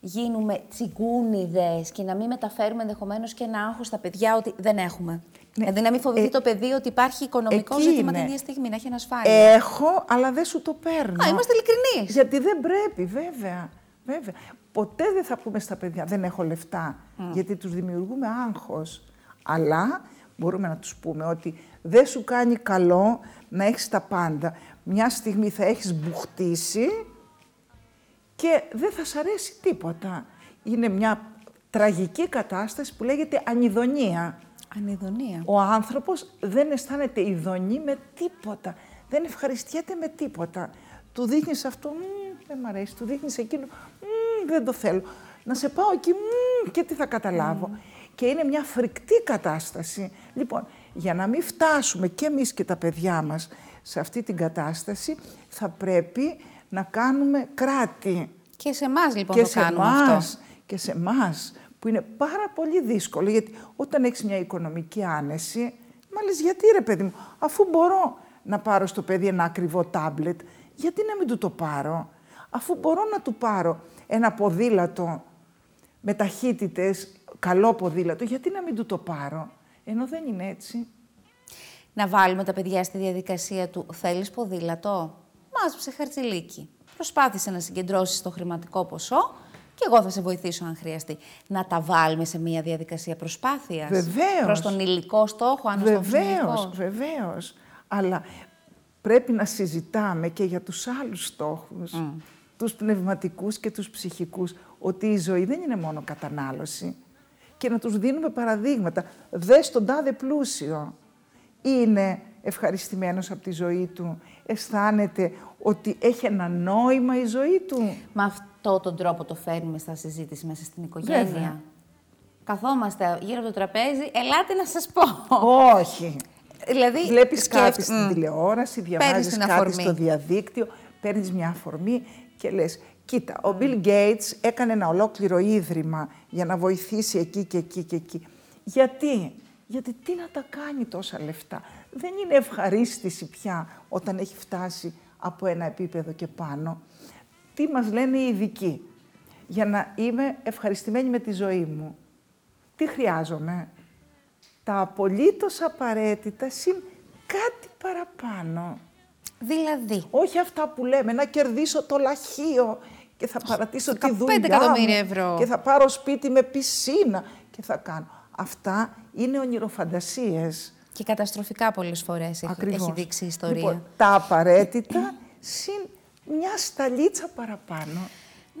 γίνουμε 0.00 0.62
τσιγκούνιδες 0.68 1.90
και 1.92 2.02
να 2.02 2.14
μην 2.14 2.26
μεταφέρουμε 2.26 2.82
ενδεχομένως 2.82 3.34
και 3.34 3.44
ένα 3.44 3.66
άγχος 3.66 3.86
στα 3.86 3.98
παιδιά 3.98 4.36
ότι 4.36 4.54
δεν 4.56 4.78
έχουμε. 4.78 5.12
Ναι. 5.12 5.64
Δηλαδή 5.64 5.80
να 5.80 5.90
μην 5.90 6.00
φοβηθεί 6.00 6.26
ε, 6.26 6.28
το 6.28 6.40
παιδί 6.40 6.72
ότι 6.72 6.88
υπάρχει 6.88 7.24
οικονομικό 7.24 7.80
ζήτημα 7.80 8.12
την 8.12 8.22
ίδια 8.22 8.38
στιγμή, 8.38 8.68
να 8.68 8.74
έχει 8.74 8.88
ασφάλεια. 8.92 9.32
Έχω, 9.32 10.04
αλλά 10.08 10.32
δεν 10.32 10.44
σου 10.44 10.62
το 10.62 10.74
παίρνω. 10.74 11.24
Α, 11.24 11.28
είμαστε 11.28 11.52
ειλικρινεί. 11.52 12.12
Γιατί 12.12 12.38
δεν 12.38 12.60
πρέπει, 12.60 13.04
βέβαια. 13.04 13.68
βέβαια. 14.04 14.34
Ποτέ 14.72 15.04
δεν 15.14 15.24
θα 15.24 15.38
πούμε 15.38 15.58
στα 15.58 15.76
παιδιά, 15.76 16.04
δεν 16.04 16.24
έχω 16.24 16.42
λεφτά, 16.42 16.96
γιατί 17.32 17.56
τους 17.56 17.74
δημιουργούμε 17.74 18.26
άγχος. 18.46 19.04
Αλλά 19.42 20.02
μπορούμε 20.36 20.68
να 20.68 20.76
τους 20.76 20.96
πούμε 20.96 21.24
ότι 21.24 21.54
δεν 21.82 22.06
σου 22.06 22.24
κάνει 22.24 22.56
καλό 22.56 23.20
να 23.48 23.64
έχεις 23.64 23.88
τα 23.88 24.00
πάντα. 24.00 24.56
Μια 24.82 25.10
στιγμή 25.10 25.50
θα 25.50 25.64
έχεις 25.64 25.94
μπουχτίσει 25.94 26.88
και 28.36 28.62
δεν 28.72 28.92
θα 28.92 29.04
σ' 29.04 29.16
αρέσει 29.16 29.54
τίποτα. 29.62 30.26
Είναι 30.62 30.88
μια 30.88 31.20
τραγική 31.70 32.28
κατάσταση 32.28 32.96
που 32.96 33.04
λέγεται 33.04 33.42
ανιδονία. 33.46 34.38
Ανιδονία. 34.76 35.42
Ο 35.44 35.60
άνθρωπος 35.60 36.30
δεν 36.40 36.70
αισθάνεται 36.70 37.20
ειδονή 37.20 37.80
με 37.80 37.98
τίποτα. 38.14 38.74
Δεν 39.08 39.24
ευχαριστιέται 39.24 39.94
με 39.94 40.08
τίποτα. 40.08 40.70
Του 41.12 41.26
δείχνεις 41.26 41.64
αυτό, 41.64 41.92
δεν 42.46 42.58
μ' 42.58 42.66
αρέσει. 42.66 42.96
Του 42.96 43.04
δείχνεις 43.04 43.38
εκείνο, 43.38 43.66
δεν 44.46 44.64
το 44.64 44.72
θέλω. 44.72 45.02
Να 45.44 45.54
σε 45.54 45.68
πάω 45.68 45.86
εκεί, 45.92 46.12
και 46.70 46.82
τι 46.82 46.94
θα 46.94 47.06
καταλάβω. 47.06 47.70
Και 48.14 48.26
είναι 48.26 48.44
μια 48.44 48.62
φρικτή 48.62 49.22
κατάσταση. 49.24 50.12
Λοιπόν, 50.34 50.66
για 50.94 51.14
να 51.14 51.26
μην 51.26 51.42
φτάσουμε 51.42 52.08
και 52.08 52.26
εμείς 52.26 52.54
και 52.54 52.64
τα 52.64 52.76
παιδιά 52.76 53.22
μας 53.22 53.48
σε 53.82 54.00
αυτή 54.00 54.22
την 54.22 54.36
κατάσταση, 54.36 55.16
θα 55.48 55.68
πρέπει 55.68 56.36
να 56.68 56.82
κάνουμε 56.82 57.48
κράτη. 57.54 58.30
Και 58.56 58.72
σε 58.72 58.84
εμάς 58.84 59.16
λοιπόν 59.16 59.36
και 59.36 59.42
το 59.42 59.48
σε 59.48 59.60
κάνουμε 59.60 59.84
αυτό. 59.86 60.38
Και 60.66 60.76
σε 60.76 60.90
εμάς 60.90 61.52
που 61.78 61.88
είναι 61.88 62.00
πάρα 62.00 62.50
πολύ 62.54 62.82
δύσκολο, 62.82 63.30
γιατί 63.30 63.54
όταν 63.76 64.04
έχεις 64.04 64.24
μια 64.24 64.38
οικονομική 64.38 65.04
άνεση, 65.04 65.74
μάλιστα 66.14 66.42
γιατί 66.42 66.66
ρε 66.72 66.80
παιδί 66.80 67.02
μου, 67.02 67.14
αφού 67.38 67.66
μπορώ 67.70 68.18
να 68.42 68.58
πάρω 68.58 68.86
στο 68.86 69.02
παιδί 69.02 69.26
ένα 69.26 69.44
ακριβό 69.44 69.84
τάμπλετ, 69.84 70.40
γιατί 70.74 71.02
να 71.08 71.16
μην 71.16 71.26
του 71.26 71.38
το 71.38 71.50
πάρω, 71.50 72.10
αφού 72.50 72.76
μπορώ 72.80 73.00
να 73.12 73.20
του 73.20 73.34
πάρω 73.34 73.80
ένα 74.06 74.32
ποδήλατο 74.32 75.24
με 76.00 76.14
ταχύτητες, 76.14 77.12
καλό 77.38 77.74
ποδήλατο, 77.74 78.24
γιατί 78.24 78.50
να 78.50 78.62
μην 78.62 78.74
του 78.74 78.86
το 78.86 78.98
πάρω, 78.98 79.50
ενώ 79.84 80.06
δεν 80.06 80.26
είναι 80.26 80.48
έτσι. 80.48 80.86
Να 81.92 82.08
βάλουμε 82.08 82.44
τα 82.44 82.52
παιδιά 82.52 82.84
στη 82.84 82.98
διαδικασία 82.98 83.68
του 83.68 83.86
«Θέλεις 83.92 84.30
ποδήλατο» 84.30 85.18
μάζεψε 85.62 85.90
χαρτζηλίκι. 85.90 86.68
Προσπάθησε 86.94 87.50
να 87.50 87.60
συγκεντρώσεις 87.60 88.22
το 88.22 88.30
χρηματικό 88.30 88.84
ποσό 88.84 89.34
και 89.74 89.84
εγώ 89.86 90.02
θα 90.02 90.08
σε 90.08 90.20
βοηθήσω 90.20 90.64
αν 90.64 90.76
χρειαστεί. 90.76 91.18
Να 91.46 91.66
τα 91.66 91.80
βάλουμε 91.80 92.24
σε 92.24 92.38
μια 92.38 92.62
διαδικασία 92.62 93.16
προσπάθειας. 93.16 93.88
Βεβαίως. 93.88 94.44
Προς 94.44 94.60
τον 94.60 94.80
υλικό 94.80 95.26
στόχο, 95.26 95.68
αν 95.68 95.82
Βεβαίως, 95.82 96.70
βεβαίως. 96.72 97.54
Αλλά 97.88 98.22
πρέπει 99.00 99.32
να 99.32 99.44
συζητάμε 99.44 100.28
και 100.28 100.44
για 100.44 100.60
τους 100.60 100.86
άλλους 100.86 101.26
στόχους. 101.26 101.92
Mm. 101.94 102.22
Τους 102.56 102.74
πνευματικούς 102.74 103.58
και 103.58 103.70
τους 103.70 103.90
ψυχικούς. 103.90 104.54
Ότι 104.78 105.06
η 105.06 105.18
ζωή 105.18 105.44
δεν 105.44 105.62
είναι 105.62 105.76
μόνο 105.76 106.02
κατανάλωση. 106.04 106.96
Και 107.64 107.70
να 107.70 107.78
τους 107.78 107.98
δίνουμε 107.98 108.28
παραδείγματα. 108.28 109.04
Δες 109.30 109.70
τον 109.70 109.86
τάδε 109.86 110.12
πλούσιο. 110.12 110.94
Είναι 111.62 112.20
ευχαριστημένος 112.42 113.30
από 113.30 113.42
τη 113.42 113.50
ζωή 113.50 113.90
του, 113.94 114.20
αισθάνεται 114.46 115.32
ότι 115.62 115.96
έχει 116.00 116.26
ένα 116.26 116.48
νόημα 116.48 117.20
η 117.20 117.24
ζωή 117.24 117.60
του. 117.68 117.96
Με 118.12 118.24
αυτό 118.24 118.80
τον 118.80 118.96
τρόπο 118.96 119.24
το 119.24 119.34
φέρνουμε 119.34 119.78
στα 119.78 119.94
συζήτηση 119.94 120.46
μέσα 120.46 120.64
στην 120.64 120.82
οικογένεια. 120.82 121.24
Βέβαια. 121.24 121.60
Καθόμαστε 122.44 123.18
γύρω 123.22 123.38
από 123.38 123.46
το 123.46 123.52
τραπέζι, 123.52 124.10
ελάτε 124.12 124.54
να 124.56 124.64
σας 124.66 124.88
πω. 124.92 125.02
Όχι. 125.76 126.16
Δηλαδή, 126.66 127.06
Βλέπεις 127.06 127.48
κάτι 127.48 127.82
στην 127.82 128.08
τηλεόραση, 128.08 128.80
διαβάζεις 128.80 129.36
κάτι 129.36 129.72
στο 129.72 129.92
διαδίκτυο, 129.92 130.66
παίρνεις 131.00 131.32
μια 131.32 131.48
αφορμή 131.48 132.02
και 132.36 132.50
λες 132.50 132.78
Κοίτα, 133.04 133.40
ο 133.42 133.56
Bill 133.60 133.84
Gates 133.86 134.32
έκανε 134.40 134.72
ένα 134.72 134.88
ολόκληρο 134.88 135.38
ίδρυμα 135.38 136.08
για 136.30 136.44
να 136.44 136.56
βοηθήσει 136.56 137.18
εκεί 137.18 137.44
και 137.44 137.58
εκεί 137.58 137.82
και 137.84 137.96
εκεί. 137.96 138.26
Γιατί, 138.64 139.32
γιατί 139.66 139.92
τι 139.92 140.14
να 140.14 140.28
τα 140.32 140.44
κάνει 140.48 140.84
τόσα 140.84 141.20
λεφτά; 141.20 141.62
Δεν 141.90 142.10
είναι 142.24 142.34
ευχαρίστηση 142.34 143.30
πια 143.30 143.68
όταν 143.88 144.18
έχει 144.18 144.36
φτάσει 144.36 144.94
από 145.18 145.46
ένα 145.46 145.64
επίπεδο 145.64 146.12
και 146.12 146.26
πάνω. 146.26 146.80
Τι 147.54 147.68
μας 147.68 147.92
λένε 147.92 148.18
οι 148.18 148.26
ειδικοί; 148.28 148.88
Για 149.46 149.64
να 149.66 149.92
είμαι 149.96 150.36
ευχαριστημένη 150.42 151.08
με 151.08 151.18
τη 151.18 151.32
ζωή 151.32 151.64
μου. 151.64 151.96
Τι 152.76 152.88
χρειάζομαι; 152.88 153.68
Τα 154.64 154.80
απολύτως 154.80 155.62
απαραίτητα 155.62 156.50
συν 156.50 156.74
κάτι 157.26 157.68
παραπάνω. 157.82 158.78
Δηλαδή. 159.46 160.04
Όχι 160.10 160.38
αυτά 160.38 160.68
που 160.68 160.84
λέμε, 160.84 161.12
να 161.12 161.24
κερδίσω 161.24 161.82
το 161.82 161.96
λαχείο 161.98 162.78
και 163.16 163.26
θα 163.26 163.40
παρατήσω 163.48 163.94
τη 163.98 164.12
δουλειά 164.12 164.40
εκατομμύρια 164.44 164.98
ευρώ. 164.98 165.36
και 165.38 165.46
θα 165.46 165.58
πάρω 165.58 165.88
σπίτι 165.88 166.30
με 166.30 166.42
πισίνα 166.42 167.24
και 167.50 167.62
θα 167.62 167.76
κάνω. 167.76 168.06
Αυτά 168.30 168.96
είναι 169.14 169.38
ονειροφαντασίες. 169.38 170.74
Και 170.92 171.04
καταστροφικά 171.04 171.72
πολλές 171.72 172.02
φορές 172.02 172.42
έχει 172.42 172.92
δείξει 172.94 173.24
η 173.24 173.26
ιστορία. 173.26 173.56
Λοιπόν, 173.56 173.82
τα 173.96 174.14
απαραίτητα 174.14 175.14
συν 175.40 175.88
μια 176.24 176.56
σταλίτσα 176.56 177.28
παραπάνω. 177.34 178.08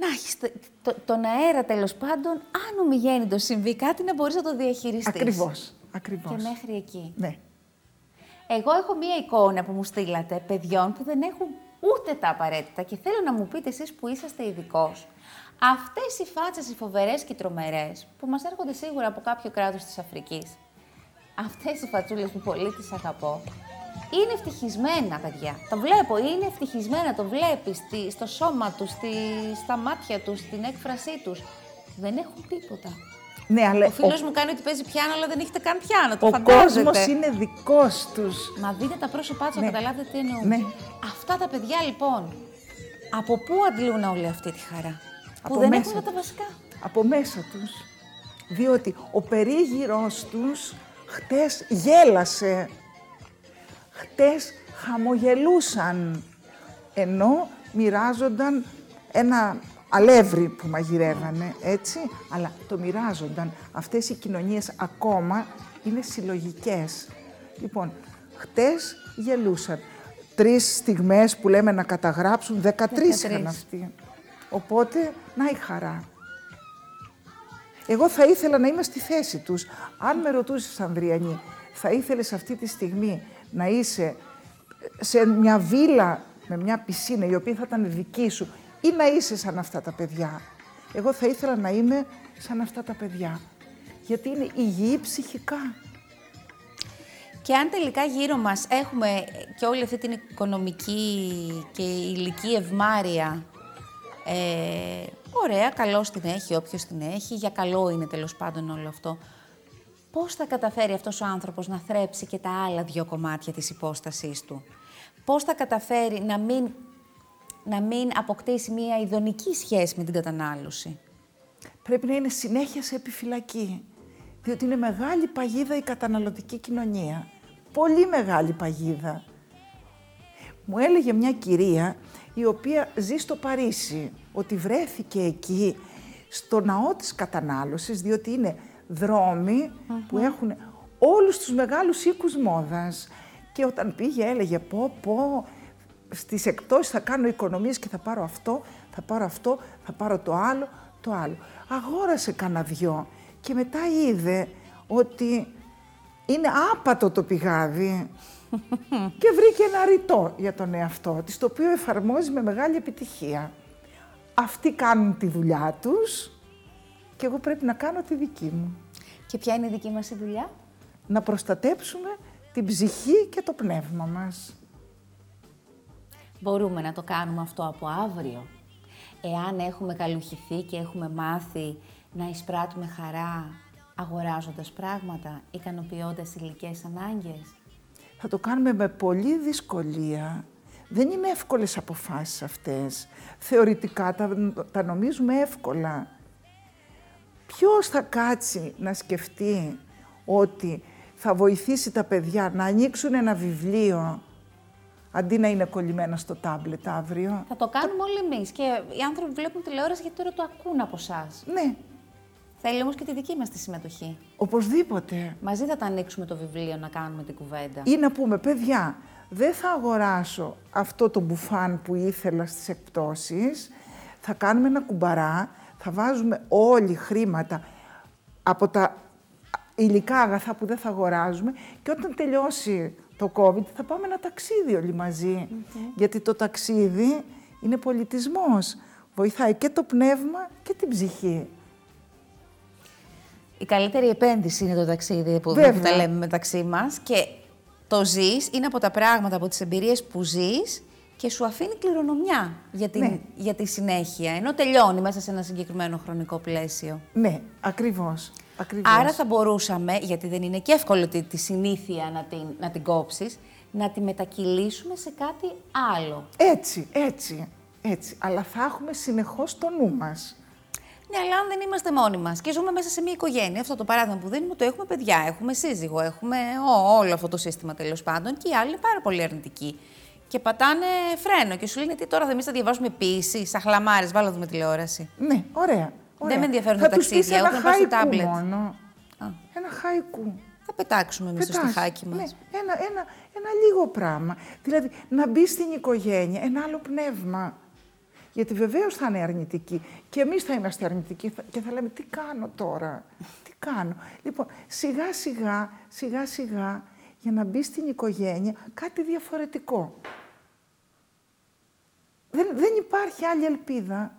Να 0.00 0.06
έχεις 0.06 0.36
το, 0.82 0.94
τον 1.04 1.24
αέρα 1.24 1.64
τέλος 1.64 1.94
πάντων, 1.94 2.32
αν 2.32 2.78
ομιγέννητος 2.84 3.42
συμβεί 3.42 3.74
κάτι, 3.76 4.02
να 4.02 4.14
μπορείς 4.14 4.34
να 4.34 4.42
το 4.42 4.56
διαχειριστείς. 4.56 5.06
Ακριβώς. 5.06 5.72
Ακριβώς. 5.90 6.32
Και 6.36 6.42
μέχρι 6.42 6.76
εκεί. 6.76 7.14
Ναι. 7.16 7.36
Εγώ 8.46 8.72
έχω 8.72 8.94
μία 8.94 9.16
εικόνα 9.16 9.64
που 9.64 9.72
μου 9.72 9.84
στείλατε 9.84 10.42
παιδιών 10.46 10.92
που 10.92 11.04
δεν 11.04 11.22
έχουν 11.22 11.46
ούτε 11.80 12.14
τα 12.14 12.28
απαραίτητα 12.28 12.82
και 12.82 12.96
θέλω 12.96 13.20
να 13.24 13.32
μου 13.32 13.48
πείτε 13.48 13.68
εσείς 13.68 13.92
που 13.92 14.08
είσαστε 14.08 14.46
ειδικός. 14.46 15.06
Αυτές 15.58 16.18
οι 16.18 16.24
φάτσες 16.24 16.68
οι 16.68 16.74
φοβερές 16.74 17.24
και 17.24 17.32
οι 17.32 17.36
τρομερές 17.36 18.06
που 18.18 18.26
μας 18.26 18.44
έρχονται 18.44 18.72
σίγουρα 18.72 19.06
από 19.06 19.20
κάποιο 19.20 19.50
κράτος 19.50 19.84
της 19.84 19.98
Αφρικής 19.98 20.56
αυτές 21.34 21.82
οι 21.82 21.86
φατσούλες 21.86 22.30
που 22.30 22.38
πολύ 22.38 22.74
τις 22.74 22.92
αγαπώ, 22.92 23.40
είναι 24.10 24.32
ευτυχισμένα, 24.32 25.18
παιδιά. 25.18 25.56
Το 25.70 25.76
βλέπω, 25.78 26.18
είναι 26.18 26.46
ευτυχισμένα, 26.46 27.14
το 27.14 27.24
βλέπεις 27.24 27.78
στο 28.10 28.26
σώμα 28.26 28.70
τους, 28.70 28.90
στη, 28.90 29.08
στα 29.62 29.76
μάτια 29.76 30.20
τους, 30.20 30.38
στην 30.38 30.64
έκφρασή 30.64 31.20
τους. 31.24 31.42
Δεν 31.96 32.16
έχουν 32.16 32.48
τίποτα. 32.48 32.90
Ναι, 33.46 33.66
αλλά 33.66 33.86
ο 33.86 33.90
φίλος 33.90 34.22
μου 34.22 34.30
κάνει 34.30 34.50
ότι 34.50 34.62
παίζει 34.62 34.82
πιάνο, 34.82 35.12
αλλά 35.12 35.26
δεν 35.26 35.38
έχετε 35.40 35.58
καν 35.58 35.78
πιάνο, 35.86 36.16
το 36.16 36.26
ο 36.26 36.30
φαντάζεται. 36.30 36.80
Ο 36.80 36.84
κόσμος 36.84 37.06
είναι 37.06 37.30
δικός 37.30 38.08
τους. 38.14 38.36
Μα 38.60 38.72
δείτε 38.72 38.96
τα 39.00 39.08
πρόσωπά 39.08 39.46
τους, 39.46 39.56
ναι. 39.56 39.66
καταλάβετε 39.66 40.08
τι 40.12 40.18
εννοώ. 40.18 40.40
Ναι. 40.44 40.58
Αυτά 41.04 41.36
τα 41.36 41.48
παιδιά, 41.48 41.78
λοιπόν, 41.86 42.32
από 43.10 43.38
πού 43.38 43.54
αντλούν 43.68 44.04
όλη 44.04 44.26
αυτή 44.26 44.52
τη 44.52 44.58
χαρά; 44.58 45.00
Από 45.42 45.54
που 45.54 45.60
δεν 45.60 45.68
μέσα 45.68 45.90
έχουν 45.90 46.04
τα 46.04 46.12
βασικά. 46.12 46.48
Από 46.80 47.04
μέσα 47.04 47.38
τους. 47.52 47.70
Διότι 48.48 48.94
ο 49.12 49.20
περίγυρός 49.20 50.26
τους 50.30 50.72
Χτες 51.14 51.64
γέλασε. 51.68 52.68
Χτες 53.90 54.52
χαμογελούσαν. 54.74 56.24
Ενώ 56.94 57.48
μοιράζονταν 57.72 58.64
ένα 59.12 59.56
αλεύρι 59.94 60.48
που 60.48 60.66
μαγειρεύανε, 60.66 61.54
έτσι. 61.62 61.98
Αλλά 62.30 62.52
το 62.68 62.78
μοιράζονταν. 62.78 63.52
Αυτές 63.72 64.08
οι 64.08 64.14
κοινωνίες 64.14 64.72
ακόμα 64.76 65.46
είναι 65.84 66.02
συλλογικές. 66.02 67.08
Λοιπόν, 67.60 67.92
χτες 68.36 68.96
γελούσαν. 69.16 69.78
Τρεις 70.34 70.76
στιγμές 70.76 71.36
που 71.36 71.48
λέμε 71.48 71.72
να 71.72 71.82
καταγράψουν, 71.82 72.60
13 72.62 72.68
είχαν 73.24 73.46
αυτοί. 73.46 73.94
Οπότε, 74.50 75.12
να 75.34 75.44
η 75.44 75.54
χαρά. 75.54 76.04
Εγώ 77.86 78.08
θα 78.08 78.24
ήθελα 78.24 78.58
να 78.58 78.66
είμαι 78.66 78.82
στη 78.82 79.00
θέση 79.00 79.38
τους. 79.38 79.64
Αν 79.98 80.18
με 80.18 80.30
ρωτούσες, 80.30 80.80
Ανδριανή, 80.80 81.40
θα 81.74 81.90
ήθελες 81.90 82.32
αυτή 82.32 82.56
τη 82.56 82.66
στιγμή 82.66 83.22
να 83.50 83.66
είσαι 83.66 84.14
σε 85.00 85.26
μια 85.26 85.58
βίλα 85.58 86.22
με 86.48 86.56
μια 86.56 86.78
πισίνα 86.78 87.26
η 87.26 87.34
οποία 87.34 87.54
θα 87.54 87.62
ήταν 87.66 87.90
δική 87.90 88.28
σου 88.28 88.48
ή 88.84 88.92
να 88.96 89.06
είσαι 89.06 89.36
σαν 89.36 89.58
αυτά 89.58 89.82
τα 89.82 89.92
παιδιά. 89.92 90.40
Εγώ 90.92 91.12
θα 91.12 91.26
ήθελα 91.26 91.56
να 91.56 91.68
είμαι 91.70 92.06
σαν 92.38 92.60
αυτά 92.60 92.82
τα 92.82 92.94
παιδιά. 92.94 93.40
Γιατί 94.06 94.28
είναι 94.28 94.46
υγιή 94.54 94.98
ψυχικά. 94.98 95.74
Και 97.42 97.54
αν 97.54 97.70
τελικά 97.70 98.04
γύρω 98.04 98.36
μας 98.36 98.66
έχουμε 98.68 99.24
και 99.58 99.66
όλη 99.66 99.82
αυτή 99.82 99.98
την 99.98 100.12
οικονομική 100.12 101.66
και 101.72 101.82
ηλική 101.82 102.54
ευμάρεια 102.54 103.44
Ε, 104.26 105.06
ωραία, 105.30 105.70
καλό 105.70 106.00
την 106.12 106.22
έχει, 106.24 106.54
όποιος 106.54 106.84
την 106.84 107.00
έχει, 107.00 107.34
για 107.34 107.50
καλό 107.50 107.88
είναι 107.88 108.06
τέλος 108.06 108.36
πάντων 108.36 108.70
όλο 108.70 108.88
αυτό. 108.88 109.18
Πώς 110.10 110.34
θα 110.34 110.46
καταφέρει 110.46 110.92
αυτός 110.92 111.20
ο 111.20 111.24
άνθρωπος 111.24 111.68
να 111.68 111.78
θρέψει 111.78 112.26
και 112.26 112.38
τα 112.38 112.64
άλλα 112.64 112.82
δύο 112.82 113.04
κομμάτια 113.04 113.52
της 113.52 113.70
υπόστασής 113.70 114.42
του; 114.42 114.64
Πώς 115.24 115.44
θα 115.44 115.54
καταφέρει 115.54 116.20
να 116.20 116.38
μην, 116.38 116.74
να 117.64 117.80
μην 117.80 118.10
αποκτήσει 118.16 118.70
μια 118.70 118.98
ειδονική 118.98 119.54
σχέση 119.54 119.94
με 119.96 120.04
την 120.04 120.12
κατανάλωση. 120.12 120.98
Πρέπει 121.82 122.06
να 122.06 122.14
είναι 122.14 122.28
συνέχεια 122.28 122.82
σε 122.82 122.94
επιφυλακή. 122.94 123.84
Διότι 124.42 124.64
είναι 124.64 124.76
μεγάλη 124.76 125.26
παγίδα 125.26 125.76
η 125.76 125.82
καταναλωτική 125.82 126.58
κοινωνία. 126.58 127.26
Πολύ 127.72 128.06
μεγάλη 128.06 128.52
παγίδα. 128.52 129.22
Μου 130.64 130.78
έλεγε 130.78 131.12
μια 131.12 131.32
κυρία 131.32 131.96
η 132.34 132.44
οποία 132.44 132.88
ζει 132.96 133.16
στο 133.16 133.36
Παρίσι, 133.36 134.12
ότι 134.32 134.56
βρέθηκε 134.56 135.20
εκεί 135.20 135.76
στο 136.28 136.60
ναό 136.60 136.94
της 136.94 137.14
κατανάλωσης, 137.14 138.02
διότι 138.02 138.30
είναι 138.30 138.56
που 140.08 140.18
έχουν 140.18 140.54
όλους 140.98 141.38
τους 141.38 141.52
μεγάλους 141.52 142.04
οίκους 142.04 142.36
μόδας. 142.36 143.08
Και 143.52 143.64
όταν 143.64 143.94
πήγε 143.94 144.24
έλεγε 144.24 144.58
πω 144.58 144.96
πω 145.00 145.46
στις 146.14 146.46
εκτόσεις 146.46 146.92
θα 146.92 147.00
κάνω 147.00 147.28
οικονομίες 147.28 147.78
και 147.78 147.88
θα 147.88 147.98
πάρω 147.98 148.22
αυτό, 148.22 148.62
θα 148.90 149.02
πάρω 149.02 149.24
αυτό, 149.24 149.58
θα 149.84 149.92
πάρω 149.92 150.18
το 150.18 150.34
άλλο, 150.34 150.68
το 151.00 151.12
άλλο. 151.12 151.36
Αγόρασε 151.68 152.32
κανένα 152.32 152.62
δυο 152.62 153.06
και 153.40 153.54
μετά 153.54 153.78
είδε 153.88 154.48
ότι 154.86 155.54
είναι 156.26 156.48
άπατο 156.72 157.10
το 157.10 157.22
πηγάδι 157.22 158.10
και 159.20 159.28
βρήκε 159.34 159.62
ένα 159.62 159.84
ρητό 159.84 160.34
για 160.36 160.54
τον 160.54 160.74
εαυτό 160.74 161.22
της, 161.24 161.38
το 161.38 161.46
οποίο 161.46 161.70
εφαρμόζει 161.70 162.30
με 162.30 162.42
μεγάλη 162.42 162.76
επιτυχία. 162.76 163.52
Αυτοί 164.34 164.72
κάνουν 164.72 165.18
τη 165.18 165.26
δουλειά 165.26 165.78
τους 165.80 166.30
και 167.16 167.26
εγώ 167.26 167.38
πρέπει 167.38 167.64
να 167.64 167.72
κάνω 167.72 168.02
τη 168.02 168.14
δική 168.14 168.52
μου. 168.54 168.76
Και 169.26 169.38
ποια 169.38 169.54
είναι 169.54 169.66
η 169.66 169.70
δική 169.70 169.90
μας 169.90 170.10
η 170.10 170.14
δουλειά; 170.14 170.50
Να 171.06 171.22
προστατέψουμε 171.22 172.16
την 172.52 172.66
ψυχή 172.66 173.26
και 173.30 173.42
το 173.42 173.52
πνεύμα 173.52 174.04
μας. 174.04 174.56
Μπορούμε 176.44 176.80
να 176.80 176.92
το 176.92 177.02
κάνουμε 177.02 177.40
αυτό 177.40 177.66
από 177.66 177.86
αύριο; 177.86 178.46
Εάν 179.20 179.58
έχουμε 179.58 179.94
καλουχηθεί 179.94 180.62
και 180.62 180.76
έχουμε 180.76 181.08
μάθει 181.08 181.78
να 182.12 182.28
εισπράττουμε 182.28 182.86
χαρά 182.86 183.50
αγοράζοντας 183.94 184.72
πράγματα, 184.72 185.42
ικανοποιώντας 185.50 186.34
υλικές 186.34 186.84
ανάγκες; 186.84 187.54
Θα 188.18 188.28
το 188.28 188.38
κάνουμε 188.38 188.72
με 188.72 188.88
πολύ 188.88 189.38
δυσκολία. 189.38 190.44
Δεν 190.88 191.10
είναι 191.10 191.28
εύκολες 191.28 191.76
αποφάσεις 191.76 192.42
αυτές. 192.42 193.08
Θεωρητικά 193.38 194.14
τα, 194.14 194.52
τα 194.72 194.82
νομίζουμε 194.82 195.40
εύκολα. 195.40 196.06
Ποιος 197.46 197.88
θα 197.88 198.00
κάτσει 198.00 198.74
να 198.78 198.94
σκεφτεί 198.94 199.78
ότι 200.24 200.82
θα 201.14 201.34
βοηθήσει 201.34 201.90
τα 201.90 202.04
παιδιά 202.04 202.50
να 202.54 202.64
ανοίξουν 202.64 203.14
ένα 203.14 203.34
βιβλίο 203.34 204.22
αντί 205.16 205.38
να 205.38 205.48
είναι 205.48 205.64
κολλημένα 205.64 206.16
στο 206.16 206.34
τάμπλετ 206.34 206.88
αύριο. 206.88 207.44
Θα 207.48 207.56
το 207.56 207.68
κάνουμε 207.68 208.02
όλοι 208.02 208.34
εμείς 208.34 208.50
και 208.50 208.62
οι 208.98 209.02
άνθρωποι 209.08 209.32
βλέπουν 209.32 209.62
τηλεόραση 209.62 210.02
γιατί 210.02 210.16
τώρα 210.16 210.32
το 210.32 210.42
ακούν 210.42 210.80
από 210.80 210.96
εσάς. 210.96 211.44
Ναι. 211.46 211.74
Θέλει 212.56 212.82
όμως 212.82 212.94
και 212.94 213.04
τη 213.04 213.14
δική 213.14 213.36
μας 213.36 213.48
τη 213.50 213.58
συμμετοχή. 213.58 214.18
Οπωσδήποτε. 214.36 215.36
Μαζί 215.40 215.64
θα 215.64 215.76
τα 215.76 215.86
ανοίξουμε 215.86 216.26
το 216.26 216.36
βιβλίο 216.36 216.76
να 216.76 216.88
κάνουμε 216.88 217.22
την 217.22 217.34
κουβέντα. 217.34 217.82
Ή 217.84 217.96
να 217.96 218.10
πούμε, 218.10 218.38
παιδιά, 218.38 218.96
δεν 219.28 219.52
θα 219.52 219.70
αγοράσω 219.70 220.56
αυτό 220.70 221.10
το 221.10 221.20
μπουφάν 221.20 221.82
που 221.82 221.94
ήθελα 221.94 222.46
στις 222.46 222.68
εκπτώσεις, 222.68 223.70
θα 224.20 224.32
κάνουμε 224.32 224.66
ένα 224.66 224.80
κουμπαρά, 224.80 225.50
θα 225.78 225.90
βάζουμε 225.90 226.44
όλοι 226.48 226.94
χρήματα 226.94 227.64
από 228.42 228.68
τα 228.68 228.96
υλικά 229.74 230.20
αγαθά 230.20 230.54
που 230.54 230.66
δεν 230.66 230.76
θα 230.76 230.88
αγοράζουμε 230.88 231.52
και 231.82 231.90
όταν 231.90 232.14
τελειώσει 232.14 232.94
το 233.16 233.30
COVID 233.34 233.64
θα 233.74 233.82
πάμε 233.82 234.06
ένα 234.06 234.18
ταξίδι 234.18 234.74
όλοι 234.74 234.94
Γιατί 235.96 236.20
το 236.20 236.34
ταξίδι 236.34 237.24
είναι 237.60 237.76
πολιτισμός. 237.76 238.76
Βοηθάει 239.14 239.54
και 239.54 239.68
το 239.68 239.82
πνεύμα 239.82 240.50
και 240.62 240.74
την 240.74 240.88
ψυχή. 240.88 241.46
Η 243.58 243.64
καλύτερη 243.64 244.08
επένδυση 244.08 244.64
είναι 244.64 244.74
το 244.74 244.86
ταξίδι 244.86 245.40
που 245.40 245.52
δεν 245.52 245.82
τα 245.82 245.96
λέμε 245.96 246.14
μεταξύ 246.14 246.62
μας 246.62 246.98
και 246.98 247.26
το 247.88 248.04
ζεις 248.04 248.48
είναι 248.52 248.66
από 248.66 248.78
τα 248.78 248.90
πράγματα, 248.90 249.36
από 249.36 249.48
τις 249.48 249.60
εμπειρίες 249.60 250.04
που 250.04 250.22
ζεις 250.22 250.82
και 251.16 251.30
σου 251.30 251.44
αφήνει 251.44 251.74
κληρονομιά 251.78 252.52
για, 252.72 252.88
την, 252.88 253.00
ναι. 253.00 253.18
για 253.34 253.54
τη 253.54 253.66
συνέχεια, 253.66 254.32
ενώ 254.32 254.54
τελειώνει 254.54 255.00
μέσα 255.00 255.20
σε 255.20 255.30
ένα 255.30 255.42
συγκεκριμένο 255.42 256.00
χρονικό 256.04 256.38
πλαίσιο. 256.38 257.00
Ναι, 257.12 257.40
ακριβώς. 257.60 258.32
Ακριβώς. 258.56 258.92
Άρα 258.92 259.12
θα 259.12 259.24
μπορούσαμε, 259.24 259.98
γιατί 260.02 260.28
δεν 260.28 260.42
είναι 260.42 260.58
και 260.58 260.72
εύκολο 260.72 261.08
τη, 261.08 261.22
τη 261.22 261.36
συνήθεια 261.36 262.10
να 262.12 262.22
την, 262.22 262.46
να 262.60 262.70
την 262.70 262.82
κόψεις, 262.82 263.38
να 263.70 263.90
τη 263.90 264.00
μετακυλήσουμε 264.00 264.96
σε 264.96 265.12
κάτι 265.18 265.54
άλλο. 265.96 266.24
Έτσι, 266.36 266.88
έτσι, 266.92 267.48
έτσι. 267.82 268.16
Αλλά 268.18 268.42
θα 268.42 268.64
έχουμε 268.64 268.92
συνεχώς 268.92 269.58
το 269.58 269.68
νου 269.70 269.94
μας. 269.94 270.36
Ναι, 271.10 271.18
αλλά 271.18 271.36
αν 271.36 271.48
δεν 271.48 271.60
είμαστε 271.60 271.92
μόνοι 271.92 272.16
μας 272.16 272.40
και 272.40 272.52
ζούμε 272.52 272.70
μέσα 272.70 272.88
σε 272.88 273.00
μια 273.00 273.12
οικογένεια, 273.12 273.60
αυτό 273.60 273.76
το 273.76 273.84
παράδειγμα 273.84 274.20
που 274.20 274.28
δίνουμε, 274.28 274.54
το 274.54 274.64
έχουμε 274.64 274.84
παιδιά, 274.84 275.24
έχουμε 275.26 275.52
σύζυγο, 275.52 276.00
έχουμε 276.00 276.36
όλο 276.98 277.14
αυτό 277.14 277.28
το 277.28 277.36
σύστημα 277.36 277.74
τέλος 277.74 278.02
πάντων 278.02 278.36
και 278.36 278.48
οι 278.48 278.54
άλλοι 278.54 278.68
είναι 278.68 278.78
πάρα 278.80 279.00
πολύ 279.02 279.22
αρνητικοί 279.22 279.78
και 280.28 280.38
πατάνε 280.38 280.86
φρένο 281.16 281.56
και 281.56 281.66
σου 281.66 281.80
λένε 281.80 281.94
τι 281.94 282.06
τώρα 282.06 282.30
εμείς 282.30 282.44
θα 282.44 282.52
διαβάσουμε 282.52 282.90
ποιήση, 282.90 283.46
σαν 283.46 283.60
χλαμάρε, 283.60 284.06
βάλω 284.06 284.32
δούμε 284.32 284.46
τηλεόραση. 284.46 285.10
Ναι, 285.18 285.44
ωραία. 285.52 285.92
Ωραία. 286.18 286.38
Δεν 286.38 286.38
με 286.38 286.44
ενδιαφέρουν 286.44 286.80
τα 286.80 286.88
ταξίδια, 286.88 287.40
ούτε 287.40 287.50
να 287.50 287.60
πάω 287.62 287.72
στο 287.72 287.88
τάμπλετ. 287.88 288.26
Μόνο. 288.26 288.56
Α. 289.18 289.26
Ένα 289.54 289.68
χαϊκού. 289.68 290.40
Θα 290.66 290.72
πετάξουμε 290.72 291.30
εμείς 291.30 291.46
το 291.46 291.52
στιχάκι 291.52 292.06
μας. 292.06 292.16
Ναι, 292.16 292.24
ένα, 292.58 292.72
ένα, 292.90 293.06
ένα 293.32 293.48
λίγο 293.66 293.88
πράγμα. 293.88 294.36
Δηλαδή 294.62 294.90
να 295.08 295.28
μπει 295.28 295.46
στην 295.46 295.72
οικογένεια, 295.72 296.42
ένα 296.42 296.62
άλλο 296.62 296.78
πνεύμα. 296.78 297.58
Γιατί 298.32 298.54
βεβαίως 298.54 298.94
θα 298.94 299.06
είναι 299.06 299.18
αρνητική. 299.18 299.82
Και 300.08 300.20
εμείς 300.20 300.44
θα 300.44 300.54
είμαστε 300.54 300.84
αρνητικοί 300.84 301.32
και 301.50 301.60
θα 301.60 301.72
λέμε 301.72 301.88
τι 301.88 302.02
κάνω 302.02 302.50
τώρα; 302.54 303.04
Τι 303.42 303.52
κάνω; 303.58 303.96
Λοιπόν, 304.22 304.46
σιγά 304.66 305.12
σιγά, 305.12 305.72
σιγά 305.88 306.26
σιγά 306.26 306.82
για 307.18 307.32
να 307.32 307.44
μπει 307.44 307.62
στην 307.62 307.86
οικογένεια 307.86 308.54
κάτι 308.74 309.02
διαφορετικό. 309.02 310.00
Δεν, 312.30 312.46
δεν 312.54 312.70
υπάρχει 312.78 313.24
άλλη 313.24 313.44
ελπίδα. 313.44 314.16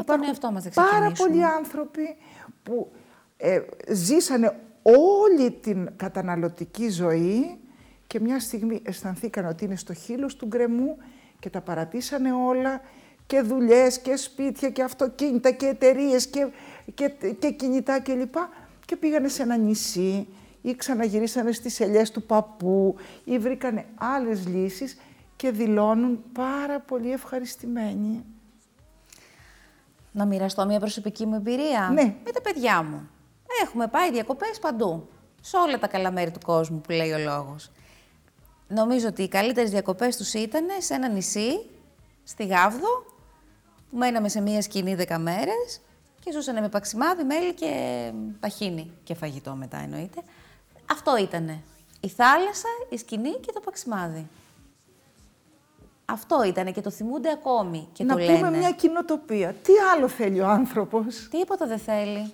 Υπάρχουν 0.00 0.52
μας 0.52 0.68
πάρα 0.74 1.12
πολλοί 1.18 1.44
άνθρωποι 1.44 2.16
που 2.62 2.92
ε, 3.36 3.60
ζήσανε 3.88 4.56
όλη 4.82 5.50
την 5.50 5.90
καταναλωτική 5.96 6.88
ζωή 6.88 7.58
και 8.06 8.20
μια 8.20 8.40
στιγμή 8.40 8.80
αισθανθήκαν 8.84 9.46
ότι 9.46 9.64
είναι 9.64 9.76
στο 9.76 9.94
χείλος 9.94 10.36
του 10.36 10.46
γκρεμού 10.46 10.96
και 11.38 11.50
τα 11.50 11.60
παρατήσανε 11.60 12.32
όλα 12.32 12.80
και 13.26 13.40
δουλειές 13.40 13.98
και 13.98 14.16
σπίτια 14.16 14.70
και 14.70 14.82
αυτοκίνητα 14.82 15.50
και 15.50 15.66
εταιρείες 15.66 16.26
και, 16.26 16.48
και, 16.94 17.12
και 17.38 17.50
κινητά 17.50 18.00
κλπ. 18.00 18.32
Και, 18.32 18.40
και 18.86 18.96
πήγανε 18.96 19.28
σε 19.28 19.42
ένα 19.42 19.56
νησί 19.56 20.26
ή 20.62 20.74
ξαναγυρίσανε 20.74 21.52
στις 21.52 21.80
ελιές 21.80 22.10
του 22.10 22.22
παππού 22.22 22.96
ή 23.24 23.38
βρήκανε 23.38 23.84
άλλες 23.94 24.46
λύσεις 24.46 24.98
και 25.36 25.50
δηλώνουν 25.50 26.22
πάρα 26.32 26.80
πολύ 26.80 27.12
ευχαριστημένοι. 27.12 28.24
Να 30.12 30.24
μοιραστώ 30.24 30.66
μια 30.66 30.78
προσωπική 30.78 31.26
μου 31.26 31.34
εμπειρία; 31.34 31.90
Ναι. 31.92 32.14
με 32.24 32.30
τα 32.30 32.40
παιδιά 32.40 32.82
μου. 32.82 33.08
Έχουμε 33.62 33.86
πάει 33.86 34.10
διακοπές 34.10 34.58
παντού, 34.58 35.08
σε 35.40 35.56
όλα 35.56 35.78
τα 35.78 35.86
καλά 35.86 36.10
μέρη 36.10 36.30
του 36.30 36.40
κόσμου 36.44 36.80
που 36.80 36.90
λέει 36.92 37.12
ο 37.12 37.18
λόγος. 37.18 37.70
Νομίζω 38.68 39.08
ότι 39.08 39.22
οι 39.22 39.28
καλύτερες 39.28 39.70
διακοπές 39.70 40.16
τους 40.16 40.34
ήταν 40.34 40.66
σε 40.78 40.94
ένα 40.94 41.08
νησί, 41.08 41.70
στη 42.24 42.46
Γάβδο, 42.46 43.04
που 43.90 43.96
μέναμε 43.96 44.28
σε 44.28 44.40
μία 44.40 44.62
σκηνή 44.62 44.94
δέκα 44.94 45.18
μέρες 45.18 45.80
και 46.24 46.32
ζούσανε 46.32 46.60
με 46.60 46.68
παξιμάδι, 46.68 47.24
μέλι 47.24 47.54
και 47.54 48.12
παχίνι 48.40 48.92
και 49.04 49.14
φαγητό 49.14 49.54
μετά 49.54 49.76
εννοείται. 49.78 50.22
Αυτό 50.90 51.16
ήτανε. 51.16 51.62
Η 52.00 52.08
θάλασσα, 52.08 52.68
η 52.88 52.96
σκηνή 52.96 53.30
και 53.30 53.52
το 53.52 53.60
παξιμάδι. 53.60 54.28
Αυτό 56.12 56.42
ήτανε 56.42 56.70
και 56.70 56.80
το 56.80 56.90
θυμούνται 56.90 57.30
ακόμη 57.30 57.88
και 57.92 58.04
να 58.04 58.14
το 58.14 58.20
λένε. 58.20 58.32
Να 58.32 58.46
πούμε 58.46 58.58
μια 58.58 58.70
κοινοτοπία. 58.70 59.54
Τι 59.62 59.72
άλλο 59.94 60.08
θέλει 60.08 60.40
ο 60.40 60.48
άνθρωπος; 60.48 61.28
Τίποτα 61.30 61.66
δεν 61.66 61.78
θέλει. 61.78 62.32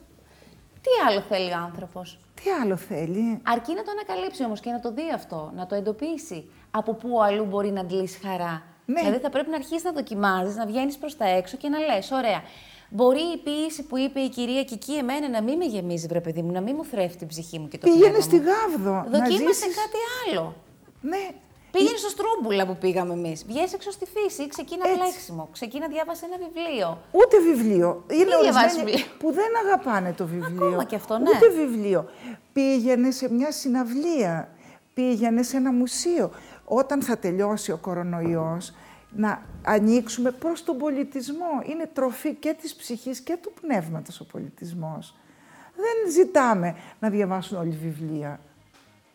Τι 0.84 0.90
άλλο 1.08 1.20
θέλει 1.20 1.50
ο 1.50 1.56
άνθρωπος; 1.56 2.18
Τι 2.34 2.50
άλλο 2.62 2.76
θέλει; 2.76 3.40
Αρκεί 3.42 3.74
να 3.74 3.82
το 3.82 3.90
ανακαλύψει 3.90 4.44
όμως 4.44 4.60
και 4.60 4.70
να 4.70 4.80
το 4.80 4.92
δει 4.92 5.10
αυτό, 5.14 5.52
να 5.56 5.66
το 5.66 5.74
εντοπίσει. 5.74 6.50
Από 6.70 6.94
πού 6.94 7.22
αλλού 7.22 7.44
μπορεί 7.44 7.70
να 7.70 7.80
αντλήσει 7.80 8.18
χαρά. 8.26 8.62
Ναι. 8.84 9.00
Δηλαδή 9.00 9.18
θα 9.18 9.30
πρέπει 9.30 9.50
να 9.50 9.56
αρχίσεις 9.56 9.84
να 9.84 9.92
δοκιμάζεις, 9.92 10.56
να 10.56 10.66
βγαίνεις 10.66 10.96
προς 10.96 11.16
τα 11.16 11.28
έξω 11.28 11.56
και 11.56 11.68
να 11.68 11.78
λες: 11.78 12.10
Ωραία, 12.10 12.42
Μπορεί 12.90 13.20
η 13.20 13.36
ποιήση 13.44 13.82
που 13.82 13.98
είπε 13.98 14.20
η 14.20 14.28
κυρία 14.28 14.64
Κική 14.64 14.92
εμένα 14.92 15.28
να 15.28 15.42
μην 15.42 15.56
με 15.56 15.64
γεμίζει, 15.64 16.06
βρε 16.06 16.20
παιδί 16.20 16.42
μου, 16.42 16.52
να 16.52 16.60
μην 16.60 16.74
μου 16.76 16.84
θρέφει 16.84 17.16
την 17.16 17.26
ψυχή 17.26 17.58
μου 17.58 17.68
και 17.68 17.78
το 17.78 17.90
Πήγαινε 17.90 18.20
στη 18.20 18.36
Γάβδο. 18.36 19.04
Δοκίμασε 19.10 19.66
κάτι 19.66 19.98
άλλο. 20.26 20.54
Ναι. 21.00 21.30
Πήγαινε 21.70 21.96
στο 21.96 22.08
Στρούμπουλα 22.08 22.66
που 22.66 22.76
πήγαμε 22.76 23.12
εμείς. 23.12 23.44
Βγαίνει 23.44 23.68
έξω 23.74 23.90
στη 23.90 24.06
φύση, 24.14 24.48
ξεκίνα 24.48 24.82
Έτσι. 24.86 24.98
πλέξιμο, 24.98 25.48
ξεκίνα 25.52 25.88
διάβασε 25.88 26.24
ένα 26.24 26.36
βιβλίο. 26.46 26.98
Ούτε 27.12 27.38
βιβλίο. 27.40 28.04
Είναι 28.10 28.24
διαβάζεις 28.24 28.56
ορισμένοι 28.56 28.90
βιβλίο. 28.90 29.06
που 29.18 29.32
δεν 29.32 29.50
αγαπάνε 29.64 30.12
το 30.12 30.26
βιβλίο. 30.26 30.66
Ακόμα 30.66 30.84
και 30.84 30.96
αυτό, 30.96 31.18
ναι. 31.18 31.30
Ούτε 31.30 31.48
βιβλίο. 31.48 32.10
Πήγαινε 32.52 33.10
σε 33.10 33.32
μια 33.32 33.52
συναυλία. 33.52 34.52
Πήγαινε 34.94 35.42
σε 35.42 35.56
ένα 35.56 35.72
μουσείο. 35.72 36.30
Όταν 36.64 37.02
θα 37.02 37.18
τελειώσει 37.18 37.72
ο 37.72 37.76
κορονοϊός, 37.76 38.72
να 39.10 39.42
ανοίξουμε 39.64 40.30
προς 40.30 40.64
τον 40.64 40.78
πολιτισμό. 40.78 41.62
Είναι 41.66 41.90
τροφή 41.92 42.34
και 42.34 42.56
της 42.60 42.74
ψυχής 42.74 43.20
και 43.20 43.38
του 43.42 43.52
πνεύματος 43.60 44.20
ο 44.20 44.24
πολιτισμός. 44.24 45.14
Δεν 45.76 46.12
ζητάμε 46.12 46.76
να 47.00 47.10
διαβάσουν 47.10 47.58
όλοι 47.58 47.78
βιβλία. 47.82 48.40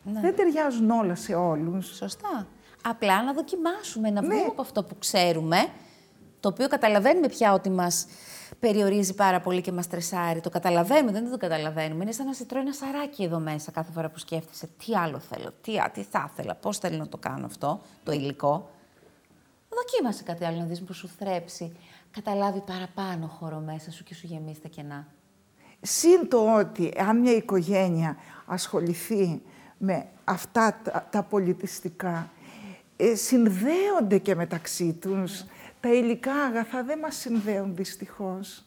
Ναι. 0.03 0.19
Δεν 0.21 0.35
ταιριάζουν 0.35 0.89
όλα 0.89 1.15
σε 1.15 1.33
όλους. 1.35 1.95
Σωστά. 1.95 2.47
Απλά 2.83 3.23
να 3.23 3.33
δοκιμάσουμε, 3.33 4.09
να 4.09 4.21
Ναι. 4.21 4.27
βγούμε 4.27 4.49
από 4.49 4.61
αυτό 4.61 4.83
που 4.83 4.95
ξέρουμε, 4.99 5.57
το 6.39 6.49
οποίο 6.49 6.67
καταλαβαίνουμε 6.67 7.27
πια 7.27 7.53
ότι 7.53 7.69
μας 7.69 8.05
περιορίζει 8.59 9.13
πάρα 9.13 9.39
πολύ 9.41 9.61
και 9.61 9.71
μας 9.71 9.85
στρεσάρει. 9.85 10.39
Το 10.41 10.49
καταλαβαίνουμε, 10.49 11.11
δεν 11.11 11.31
το 11.31 11.37
καταλαβαίνουμε. 11.37 12.03
Είναι 12.03 12.11
σαν 12.11 12.25
να 12.25 12.33
σε 12.33 12.45
τρώει 12.45 12.61
ένα 12.61 12.73
σαράκι 12.73 13.23
εδώ 13.23 13.39
μέσα 13.39 13.71
κάθε 13.71 13.91
φορά 13.91 14.09
που 14.09 14.19
σκέφτεσαι 14.19 14.69
τι 14.85 14.95
άλλο 14.95 15.19
θέλω, 15.19 15.51
τι, 15.61 15.77
α, 15.79 15.91
τι 15.93 16.03
θα 16.03 16.29
ήθελα, 16.31 16.55
πώς 16.55 16.77
θέλω 16.77 16.97
να 16.97 17.07
το 17.07 17.17
κάνω 17.17 17.45
αυτό, 17.45 17.81
το 18.03 18.11
υλικό. 18.11 18.69
Δοκίμασε 19.69 20.23
κάτι 20.23 20.45
άλλο 20.45 20.57
να 20.57 20.65
δεις 20.65 20.81
που 20.83 20.93
σου 20.93 21.07
θρέψει. 21.07 21.75
Καταλάβει 22.11 22.59
παραπάνω 22.59 23.27
χώρο 23.27 23.59
μέσα 23.59 23.91
σου 23.91 24.03
και 24.03 24.13
σου 24.13 24.27
γεμίσει 24.27 24.61
τα 24.61 24.67
κενά. 24.67 25.07
Συν 25.81 26.29
το 26.29 26.55
ότι 26.55 26.93
αν 26.97 27.19
μια 27.19 27.35
οικογένεια 27.35 28.17
ασχοληθεί 28.45 29.41
με 29.85 30.05
αυτά 30.23 30.79
τα, 30.83 31.07
τα 31.11 31.23
πολιτιστικά, 31.23 32.29
ε, 32.97 33.15
συνδέονται 33.15 34.17
και 34.17 34.35
μεταξύ 34.35 34.93
τους. 34.93 35.43
Τα 35.79 35.93
υλικά 35.93 36.33
αγαθά 36.33 36.83
δεν 36.83 36.99
μας 36.99 37.15
συνδέουν 37.15 37.75
δυστυχώς. 37.75 38.63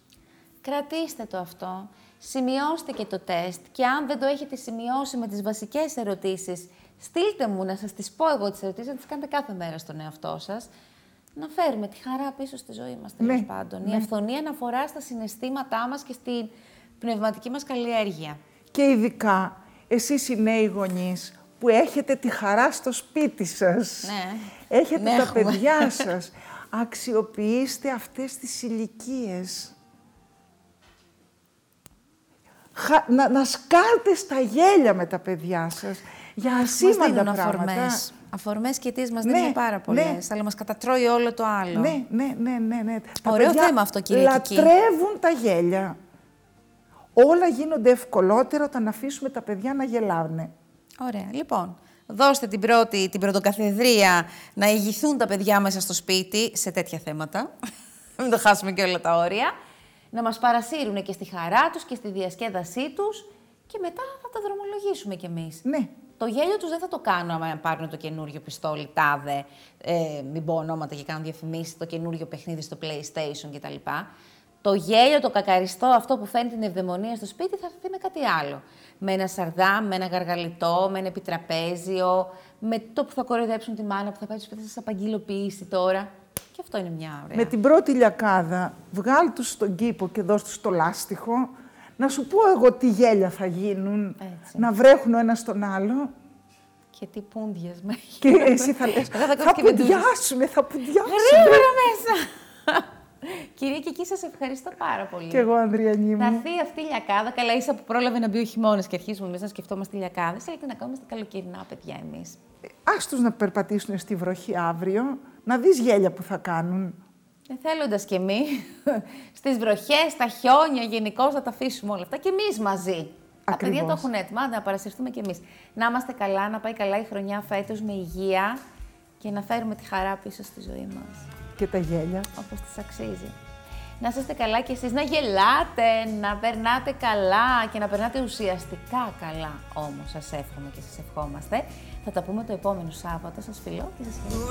Κρατήστε 0.60 1.24
το 1.24 1.38
αυτό. 1.38 1.88
Σημειώστε 2.18 2.92
και 2.92 3.04
το 3.04 3.18
τεστ 3.18 3.60
και 3.72 3.84
αν 3.86 4.06
δεν 4.06 4.18
το 4.18 4.26
έχετε 4.26 4.56
σημειώσει 4.56 5.16
με 5.16 5.28
τις 5.28 5.42
βασικές 5.42 5.96
ερωτήσεις, 5.96 6.68
στείλτε 7.00 7.48
μου 7.48 7.64
να 7.64 7.76
σας 7.76 7.92
τις 7.92 8.10
πω 8.12 8.24
εγώ 8.34 8.50
τις 8.50 8.62
ερωτήσεις, 8.62 8.88
να 8.88 8.94
τις 8.96 9.06
κάνετε 9.06 9.26
κάθε 9.26 9.52
μέρα 9.52 9.78
στον 9.78 10.00
εαυτό 10.00 10.36
σας. 10.40 10.68
Να 11.34 11.46
φέρουμε 11.48 11.88
τη 11.88 11.96
χαρά 11.96 12.32
πίσω 12.32 12.56
στη 12.56 12.72
ζωή 12.72 12.98
μας, 13.02 13.16
τέλος 13.16 13.40
Ναι, 13.40 13.46
πάντων. 13.46 13.82
ναι. 13.84 13.90
Η 13.90 13.94
αυθονία 13.94 14.38
αναφορά 14.38 14.88
στα 14.88 15.00
συναισθήματά 15.00 15.88
μας 15.88 16.02
και 16.02 16.12
στην 16.12 16.48
πνευματική 16.98 17.50
μας 17.50 17.62
καλλιέργεια. 17.64 18.38
Και 18.70 18.82
ειδικά 18.82 19.60
εσείς 19.88 20.28
οι 20.28 20.36
νέοι 20.36 20.64
γονείς 20.66 21.38
που 21.58 21.68
έχετε 21.68 22.14
τη 22.14 22.30
χαρά 22.30 22.72
στο 22.72 22.92
σπίτι 22.92 23.44
σας. 23.44 24.02
Ναι. 24.06 24.36
Έχετε 24.78 25.02
Ναι, 25.02 25.16
τα 25.16 25.22
έχουμε. 25.22 25.42
παιδιά 25.42 25.90
σας. 26.04 26.32
Αξιοποιήστε 26.70 27.90
αυτές 27.90 28.36
τις 28.36 28.62
ηλικίες. 28.62 29.70
Να, 33.08 33.28
να 33.28 33.44
σκάρτε 33.44 34.14
στα 34.14 34.40
γέλια 34.40 34.94
με 34.94 35.06
τα 35.06 35.18
παιδιά 35.18 35.70
σας 35.70 35.98
για 36.34 36.50
Μας 36.50 36.62
ασήμαντα 36.62 37.04
δίνουν 37.06 37.34
πράγματα. 37.34 37.72
αφορμές. 37.72 38.12
Αφορμές 38.30 38.78
και 38.78 38.92
τις 38.92 39.10
μας 39.12 39.24
Ναι, 39.24 39.32
δίνουν 39.32 39.52
πάρα 39.52 39.80
πολλές, 39.80 40.04
ναι. 40.04 40.18
αλλά 40.30 40.42
μας 40.42 40.54
κατατρώει 40.54 41.04
όλο 41.06 41.34
το 41.34 41.44
άλλο. 41.46 41.78
Ναι, 41.80 42.04
ναι, 42.10 42.34
ναι, 42.38 42.50
ναι, 42.58 42.82
ναι. 42.84 43.00
Τα 43.22 43.30
Ωραίο 43.30 43.46
παιδιά 43.46 43.62
θέμα 43.62 43.80
αυτό, 43.80 44.00
κύριε 44.00 44.28
Κική. 44.42 44.54
Λατρεύουν 44.54 45.18
τα 45.20 45.28
γέλια. 45.30 45.96
Όλα 47.18 47.46
γίνονται 47.48 47.90
ευκολότερα 47.90 48.64
όταν 48.64 48.88
αφήσουμε 48.88 49.28
τα 49.28 49.42
παιδιά 49.42 49.74
να 49.74 49.84
γελάνε. 49.84 50.50
Ωραία. 51.00 51.28
Λοιπόν, 51.32 51.78
δώστε 52.06 52.46
την 52.46 52.60
πρώτη, 52.60 53.08
την 53.08 53.20
πρωτοκαθεδρία 53.20 54.28
να 54.54 54.66
ηγηθούν 54.66 55.18
τα 55.18 55.26
παιδιά 55.26 55.60
μέσα 55.60 55.80
στο 55.80 55.92
σπίτι 55.92 56.56
σε 56.56 56.70
τέτοια 56.70 56.98
θέματα. 56.98 57.56
Μην 58.18 58.30
το 58.30 58.38
χάσουμε 58.38 58.72
και 58.72 58.82
όλα 58.82 59.00
τα 59.00 59.16
όρια. 59.16 59.52
Να 60.10 60.22
μας 60.22 60.38
παρασύρουν 60.38 61.02
και 61.02 61.12
στη 61.12 61.24
χαρά 61.24 61.70
τους 61.72 61.84
και 61.84 61.94
στη 61.94 62.08
διασκέδασή 62.08 62.90
τους 62.90 63.24
και 63.66 63.78
μετά 63.80 64.02
θα 64.22 64.28
τα 64.32 64.40
δρομολογήσουμε 64.40 65.14
κι 65.14 65.26
εμείς. 65.26 65.60
Ναι. 65.62 65.88
Το 66.16 66.26
γέλιο 66.26 66.56
τους 66.56 66.68
δεν 66.68 66.78
θα 66.78 66.88
το 66.88 66.98
κάνω 66.98 67.32
άμα 67.32 67.58
πάρουν 67.62 67.88
το 67.88 67.96
καινούριο 67.96 68.40
πιστόλι, 68.40 68.90
τάδε, 68.94 69.44
ε, 69.78 70.22
μην 70.32 70.44
πω 70.44 70.54
ονόματα 70.54 70.94
και 70.94 71.02
κάνω 71.02 71.22
διαφημίσεις, 71.22 71.76
το 71.78 71.84
καινούριο 71.84 72.26
παιχνίδι 72.26 72.62
στο 72.62 72.78
PlayStation 72.82 73.50
κτλ. 73.54 73.74
Το 74.66 74.74
γέλιο, 74.74 75.20
το 75.20 75.30
κακαριστό, 75.30 75.86
αυτό 75.86 76.16
που 76.18 76.26
φαίνει 76.26 76.50
την 76.50 76.62
ευδαιμονία 76.62 77.16
στο 77.16 77.26
σπίτι, 77.26 77.56
θα 77.56 77.66
έρθει 77.66 77.90
με 77.90 77.96
κάτι 77.96 78.20
άλλο. 78.42 78.62
Με 78.98 79.12
ένα 79.12 79.26
σαρδάμ, 79.26 79.86
με 79.86 79.94
ένα 79.94 80.06
γαργαλιτό, 80.06 80.88
με 80.92 80.98
ένα 80.98 81.06
επιτραπέζιο, 81.08 82.30
με 82.58 82.82
το 82.92 83.04
που 83.04 83.12
θα 83.12 83.22
κοροϊδέψουν 83.22 83.74
τη 83.74 83.82
μάνα 83.82 84.10
που 84.10 84.18
θα 84.20 84.26
πάει 84.26 84.36
στο 84.38 84.46
σπίτι, 84.46 84.60
θα 84.62 84.66
σας 84.68 84.76
απαγγειλοποιήσει 84.76 85.64
τώρα. 85.64 86.08
Και 86.52 86.60
αυτό 86.60 86.78
είναι 86.78 86.90
μια 86.98 87.22
ωραία. 87.24 87.36
Με 87.36 87.44
την 87.44 87.60
πρώτη 87.60 87.92
λιακάδα, 87.92 88.72
βγάλ 88.90 89.32
τους 89.32 89.50
στον 89.50 89.74
κήπο 89.74 90.08
και 90.08 90.22
δώσ' 90.22 90.42
τους 90.42 90.60
το 90.60 90.70
λάστιχο, 90.70 91.48
να 91.96 92.08
σου 92.08 92.26
πω 92.26 92.38
εγώ 92.56 92.72
τι 92.72 92.88
γέλια 92.90 93.30
θα 93.30 93.46
γίνουν, 93.46 94.16
Έτσι. 94.18 94.58
να 94.58 94.72
βρέχουν 94.72 95.14
ο 95.14 95.18
ένας 95.18 95.44
τον 95.44 95.64
άλλο 95.64 96.10
Και 96.98 97.06
τι 97.06 97.20
πούντιες 97.20 97.80
με 97.82 97.92
έχει. 97.92 98.18
και 98.18 98.28
εσύ 98.46 98.72
θα 98.72 98.86
λες, 98.86 98.96
Εγώ 98.96 99.18
θα 99.18 99.26
θα 99.26 99.34
κόψω 99.36 99.52
και 99.52 99.62
με 99.62 99.70
τους- 99.72 99.80
πουδιάσουμε, 99.80 100.46
θα 100.46 100.62
πουδιάσουμε. 100.64 101.14
Γρήγορα 101.32 101.68
μέσα! 101.86 102.14
Κυρία 103.54 103.78
και 103.78 103.88
εκεί 103.88 104.06
σας 104.06 104.22
ευχαριστώ 104.22 104.70
πάρα 104.78 105.04
πολύ. 105.06 105.28
Κι 105.28 105.36
εγώ, 105.36 105.54
Ανδριανή 105.54 106.14
Θα 106.16 106.24
μου. 106.30 106.34
έρθει 106.44 106.60
αυτή 106.62 106.80
η 106.80 106.84
λιακάδα. 106.84 107.30
Καλά, 107.30 107.54
ίσα 107.54 107.74
που 107.74 107.82
πρόλαβε 107.86 108.18
να 108.18 108.28
μπει 108.28 108.38
ο 108.38 108.44
χειμώνας 108.44 108.86
και 108.86 108.96
αρχίζουμε 108.96 109.28
εμείς 109.28 109.40
να 109.40 109.48
σκεφτόμαστε 109.48 109.96
λιακάδες. 109.96 110.44
Θέλετε 110.44 110.66
να 110.66 110.74
κάνουμε 110.74 110.96
στα 110.96 111.04
καλοκαιρινά, 111.08 111.64
παιδιά, 111.68 111.96
εμείς. 112.12 112.34
Ας 112.96 113.08
τους 113.08 113.20
να 113.20 113.32
περπατήσουν 113.32 113.98
στη 113.98 114.14
βροχή 114.14 114.56
αύριο, 114.56 115.18
να 115.44 115.58
δεις 115.58 115.78
γέλια 115.78 116.10
που 116.12 116.22
θα 116.22 116.36
κάνουν. 116.36 116.94
Εθέλοντα 117.48 117.96
κι 117.96 118.14
εμείς, 118.14 118.48
στις 119.38 119.58
βροχές, 119.58 120.06
στα 120.10 120.26
χιόνια, 120.26 120.82
γενικώ 120.82 121.30
θα 121.30 121.42
τα 121.42 121.50
αφήσουμε 121.50 121.92
όλα 121.92 122.02
αυτά 122.02 122.16
και 122.16 122.28
εμείς 122.28 122.58
μαζί. 122.58 123.08
Τα 123.44 123.56
παιδιά 123.56 123.78
το 123.78 123.84
Ακριβώς. 123.84 123.98
έχουν 123.98 124.12
έτοιμα, 124.12 124.40
άντε 124.40 124.54
να 124.56 124.62
παρασυρθούμε 124.62 125.10
κι 125.10 125.18
εμείς. 125.18 125.40
Να 125.74 125.86
είμαστε 125.86 126.12
καλά, 126.12 126.48
να 126.48 126.58
πάει 126.60 126.72
καλά 126.72 126.98
η 127.00 127.04
χρονιά 127.04 127.40
φέτος 127.40 127.80
με 127.82 127.92
υγεία 127.92 128.58
και 129.18 129.30
να 129.30 129.42
φέρουμε 129.42 129.74
τη 129.74 129.84
χαρά 129.84 130.16
πίσω 130.22 130.42
στη 130.42 130.60
ζωή 130.60 130.86
μας. 130.94 131.35
Και 131.56 131.66
τα 131.66 131.78
γέλια. 131.78 132.20
Όπως 132.38 132.60
τις 132.60 132.78
αξίζει. 132.78 133.30
Να 134.00 134.08
είστε 134.08 134.32
καλά 134.32 134.60
κι 134.60 134.72
εσείς, 134.72 134.92
να 134.92 135.02
γελάτε, 135.02 135.88
να 136.20 136.36
περνάτε 136.36 136.92
καλά 136.92 137.66
και 137.72 137.78
να 137.78 137.88
περνάτε 137.88 138.22
ουσιαστικά 138.22 139.12
καλά 139.20 139.52
όμως. 139.74 140.10
Σας 140.12 140.24
εύχομαι 140.24 140.70
και 140.74 140.80
σας 140.80 140.98
ευχόμαστε. 140.98 141.64
Θα 142.04 142.10
τα 142.10 142.22
πούμε 142.22 142.44
το 142.44 142.52
επόμενο 142.52 142.90
Σάββατο. 142.90 143.40
Σας 143.40 143.60
φιλώ 143.64 143.92
και 143.98 144.04
σας 144.04 144.14
χαιρετώ. 144.22 144.46